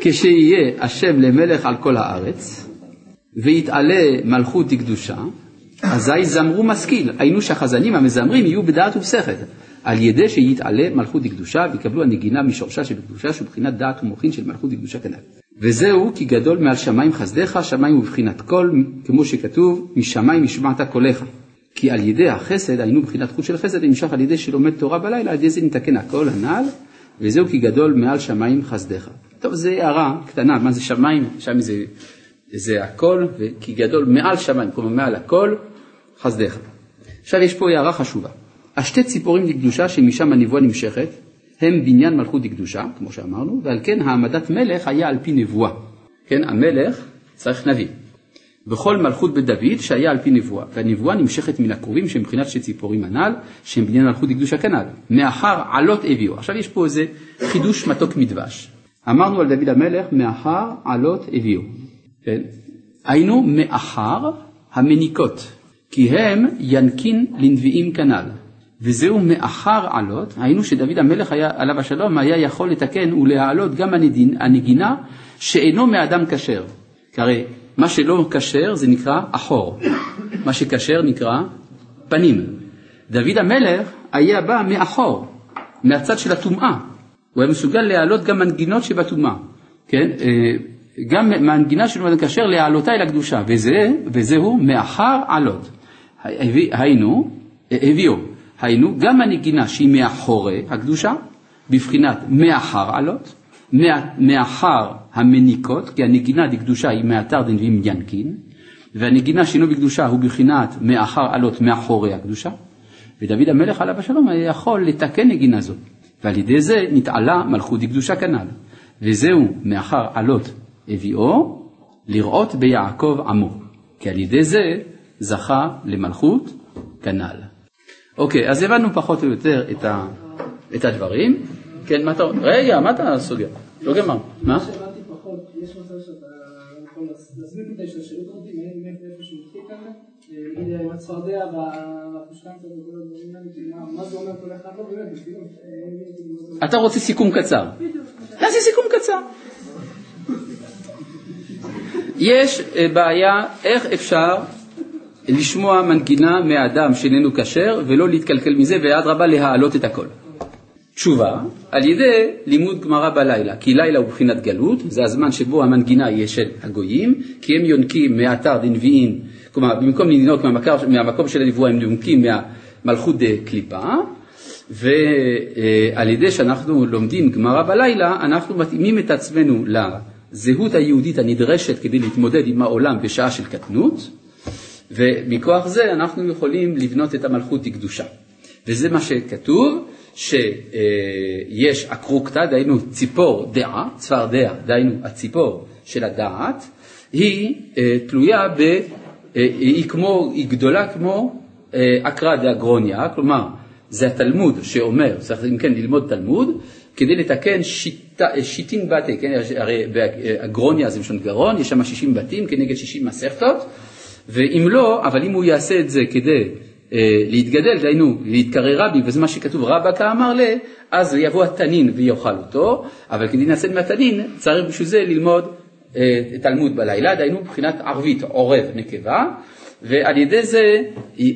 [0.00, 2.66] כשיהיה השם למלך על כל הארץ,
[3.36, 5.16] ויתעלה מלכות דקדושה,
[5.82, 9.32] אזי זמרו משכיל, היינו שהחזנים המזמרים יהיו בדעת ובשכל.
[9.84, 14.98] על ידי שיתעלה מלכות דקדושה ויקבלו הנגינה משורשה שבקדושה שבחינת דעת ומוחין של מלכות דקדושה
[14.98, 15.14] כנ"ל.
[15.60, 21.24] וזהו כי גדול מעל שמיים חסדיך, שמיים ובחינת קול, כמו שכתוב, משמיים השמעת קולך.
[21.74, 25.30] כי על ידי החסד, היינו בחינת חוט של חסד, נמשך על ידי שלומד תורה בלילה,
[25.30, 26.64] על ידי זה נתקן הכל הנ"ל,
[27.20, 29.10] וזהו כי גדול מעל שמיים חסדיך.
[29.40, 31.28] טוב, זו הערה קטנה, מה זה שמיים?
[31.38, 31.84] שם זה,
[32.52, 35.54] זה הכל, וכי גדול מעל שמיים, כלומר מעל הכל,
[36.20, 36.58] חסדיך.
[37.22, 38.28] עכשיו יש פה הערה חשובה.
[38.76, 41.08] השתי ציפורים לקדושה שמשם הנבואה נמשכת,
[41.60, 45.70] הם בניין מלכות דקדושה, כמו שאמרנו, ועל כן העמדת מלך היה על פי נבואה.
[46.26, 47.04] כן, המלך
[47.34, 47.86] צריך נביא.
[48.66, 52.60] בכל מלכות בית דוד שהיה על פי נבואה, והנבואה נמשכת מן הקרובים שהם מבחינת שתי
[52.60, 53.32] ציפורים הנ"ל,
[53.64, 54.84] שהם בניין מלכות דקדושה כנ"ל.
[55.10, 56.34] מאחר עלות הביאו.
[56.34, 57.04] עכשיו יש פה איזה
[57.46, 58.70] חידוש מתוק מדבש.
[59.08, 61.62] אמרנו על דוד המלך, מאחר עלות הביאו.
[62.24, 62.40] כן?
[63.04, 64.30] היינו מאחר
[64.72, 65.52] המניקות,
[65.90, 68.24] כי הם ינקין לנביאים כנ"ל.
[68.82, 73.94] וזהו מאחר עלות, היינו שדוד המלך היה, עליו השלום, היה יכול לתקן ולהעלות גם
[74.40, 74.96] הנגינה
[75.38, 76.64] שאינו מאדם כשר.
[77.12, 77.44] כי הרי
[77.80, 79.78] מה שלא כשר זה נקרא אחור,
[80.44, 81.40] מה שכשר נקרא
[82.08, 82.46] פנים.
[83.10, 85.26] דוד המלך היה בא מאחור,
[85.84, 86.78] מהצד של הטומאה.
[87.34, 89.34] הוא היה מסוגל להעלות גם מנגינות שבטומאה,
[89.88, 90.10] כן?
[90.20, 90.26] אה,
[91.08, 95.70] גם מהנגינה של מאדם כשר להעלותה אל הקדושה, וזה, וזהו מאחר עלות.
[96.72, 97.30] היינו,
[97.70, 98.16] הביאו,
[98.60, 101.12] היינו גם הנגינה שהיא מאחורי הקדושה,
[101.70, 103.34] בבחינת מאחר עלות,
[104.18, 108.36] מאחר המניקות, כי הנגינה דקדושה היא מאתר דנביאים ינקין,
[108.94, 112.50] והנגינה שאינו בקדושה הוא בבחינת מאחר עלות מאחורי הקדושה,
[113.22, 115.76] ודוד המלך עליו השלום היה יכול לתקן נגינה זאת,
[116.24, 118.46] ועל ידי זה נתעלה מלכות דקדושה כנ"ל,
[119.02, 120.52] וזהו מאחר עלות
[120.88, 121.62] הביאו
[122.08, 123.50] לראות ביעקב עמו,
[123.98, 124.60] כי על ידי זה
[125.18, 126.52] זכה למלכות
[127.02, 127.36] כנ"ל.
[128.18, 130.06] אוקיי, אז הבנו פחות או יותר את, ה,
[130.74, 131.42] את הדברים.
[131.86, 132.24] כן, מה אתה...
[132.24, 133.48] רגע, מה אתה סוגר?
[133.82, 134.16] לא גמר.
[134.42, 134.58] מה?
[146.64, 147.64] אתה רוצה סיכום קצר.
[148.38, 149.20] תעשי סיכום קצר.
[152.16, 154.36] יש אה, בעיה איך אפשר
[155.28, 160.06] לשמוע מנגינה מאדם שאיננו כשר ולא להתקלקל מזה ואדרבה להעלות את הכל.
[161.00, 161.40] תשובה,
[161.70, 166.28] על ידי לימוד גמרא בלילה, כי לילה הוא בחינת גלות, זה הזמן שבו המנגינה יהיה
[166.28, 169.20] של הגויים, כי הם יונקים מאתר דנביאים,
[169.52, 172.24] כלומר במקום לנהוג מהמקום, מהמקום של הנבואה הם יונקים
[172.84, 173.94] מהמלכות דקליפה,
[174.70, 182.46] ועל ידי שאנחנו לומדים גמרא בלילה, אנחנו מתאימים את עצמנו לזהות היהודית הנדרשת כדי להתמודד
[182.46, 184.10] עם העולם בשעה של קטנות,
[184.90, 188.04] ומכוח זה אנחנו יכולים לבנות את המלכות לקדושה.
[188.66, 196.64] וזה מה שכתוב, שיש אקרוקתא, דהיינו ציפור דעה, צפרדע, דהיינו הציפור של הדעת,
[197.12, 198.60] היא אה, תלויה ב...
[198.60, 198.80] אה,
[199.58, 201.42] היא כמו, היא גדולה כמו
[201.74, 203.46] אה, אקרא דאגרוניה, כלומר
[203.90, 206.60] זה התלמוד שאומר, צריך אם כן ללמוד תלמוד,
[206.96, 212.46] כדי לתקן שיטה, שיטין בתי, כן, הרי באגרוניה זה משון גרון, יש שם 60 בתים
[212.46, 213.56] כנגד 60 מסכתות,
[214.28, 216.48] ואם לא, אבל אם הוא יעשה את זה כדי
[217.30, 220.40] להתגדל, דהיינו להתקרר רבי, וזה מה שכתוב רבא כאמר ל,
[220.90, 225.44] אז יבוא התנין ויאכל אותו, אבל כדי להינצל מהתנין צריך בשביל זה ללמוד
[225.96, 229.24] אה, תלמוד בלילה, דהיינו מבחינת ערבית עורב נקבה,
[229.82, 230.82] ועל ידי זה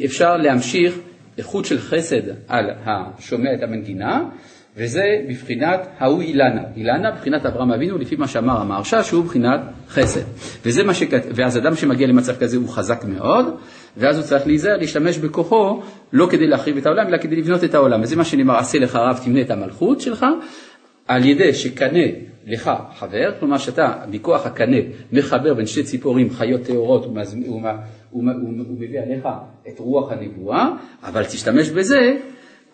[0.05, 0.99] אפשר להמשיך
[1.39, 4.25] איכות של חסד על השומע את המנגינה,
[4.77, 6.63] וזה בבחינת ההוא אילנה.
[6.77, 10.21] אילנה בבחינת אברהם אבינו, לפי מה שאמר המהרש"א, שהוא בבחינת חסד.
[10.67, 11.23] וזה מה שכת...
[11.35, 13.47] ואז אדם שמגיע למצב כזה הוא חזק מאוד,
[13.97, 15.81] ואז הוא צריך להיזהר, להשתמש בכוחו,
[16.13, 18.03] לא כדי להחריב את העולם, אלא כדי לבנות את העולם.
[18.03, 20.27] וזה מה שנאמר, עשה לך רב, תמנה את המלכות שלך,
[21.09, 22.07] על ידי שקנה
[22.47, 24.77] לך חבר, כלומר שאתה מכוח הקנה
[25.13, 27.07] מחבר בין שתי ציפורים חיות טהורות
[28.13, 29.29] ומביא עליך
[29.69, 30.69] את רוח הנבואה,
[31.03, 32.17] אבל תשתמש בזה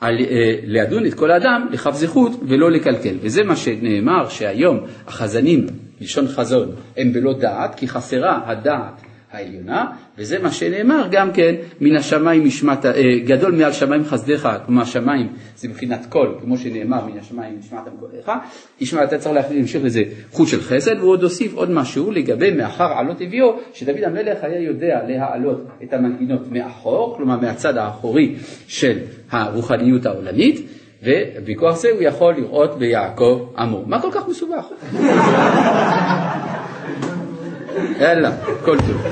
[0.00, 3.16] על, אה, להדון את כל האדם לכף זכות ולא לקלקל.
[3.20, 5.66] וזה מה שנאמר שהיום החזנים,
[6.00, 9.02] לשון חזון, הם בלא דעת, כי חסרה הדעת
[9.32, 9.86] העליונה,
[10.18, 12.92] וזה מה שנאמר גם כן, מן השמיים נשמעת, אה,
[13.24, 18.32] גדול מעל שמיים חסדיך, כלומר שמיים זה מבחינת קול, כמו שנאמר מן השמיים נשמעת קולך,
[18.80, 20.02] ישמע, אתה צריך להמשיך לזה
[20.32, 24.60] חוט של חסד, והוא עוד הוסיף עוד משהו לגבי מאחר עלות הביאו, שדוד המלך היה
[24.60, 28.34] יודע להעלות את המנגינות מאחור, כלומר מהצד האחורי
[28.66, 28.98] של
[29.30, 30.66] הרוחניות העולמית,
[31.02, 33.82] ובכוח זה הוא יכול לראות ביעקב עמו.
[33.86, 34.64] מה כל כך מסובך?
[38.00, 38.30] יאללה,
[38.64, 39.06] כל טוב.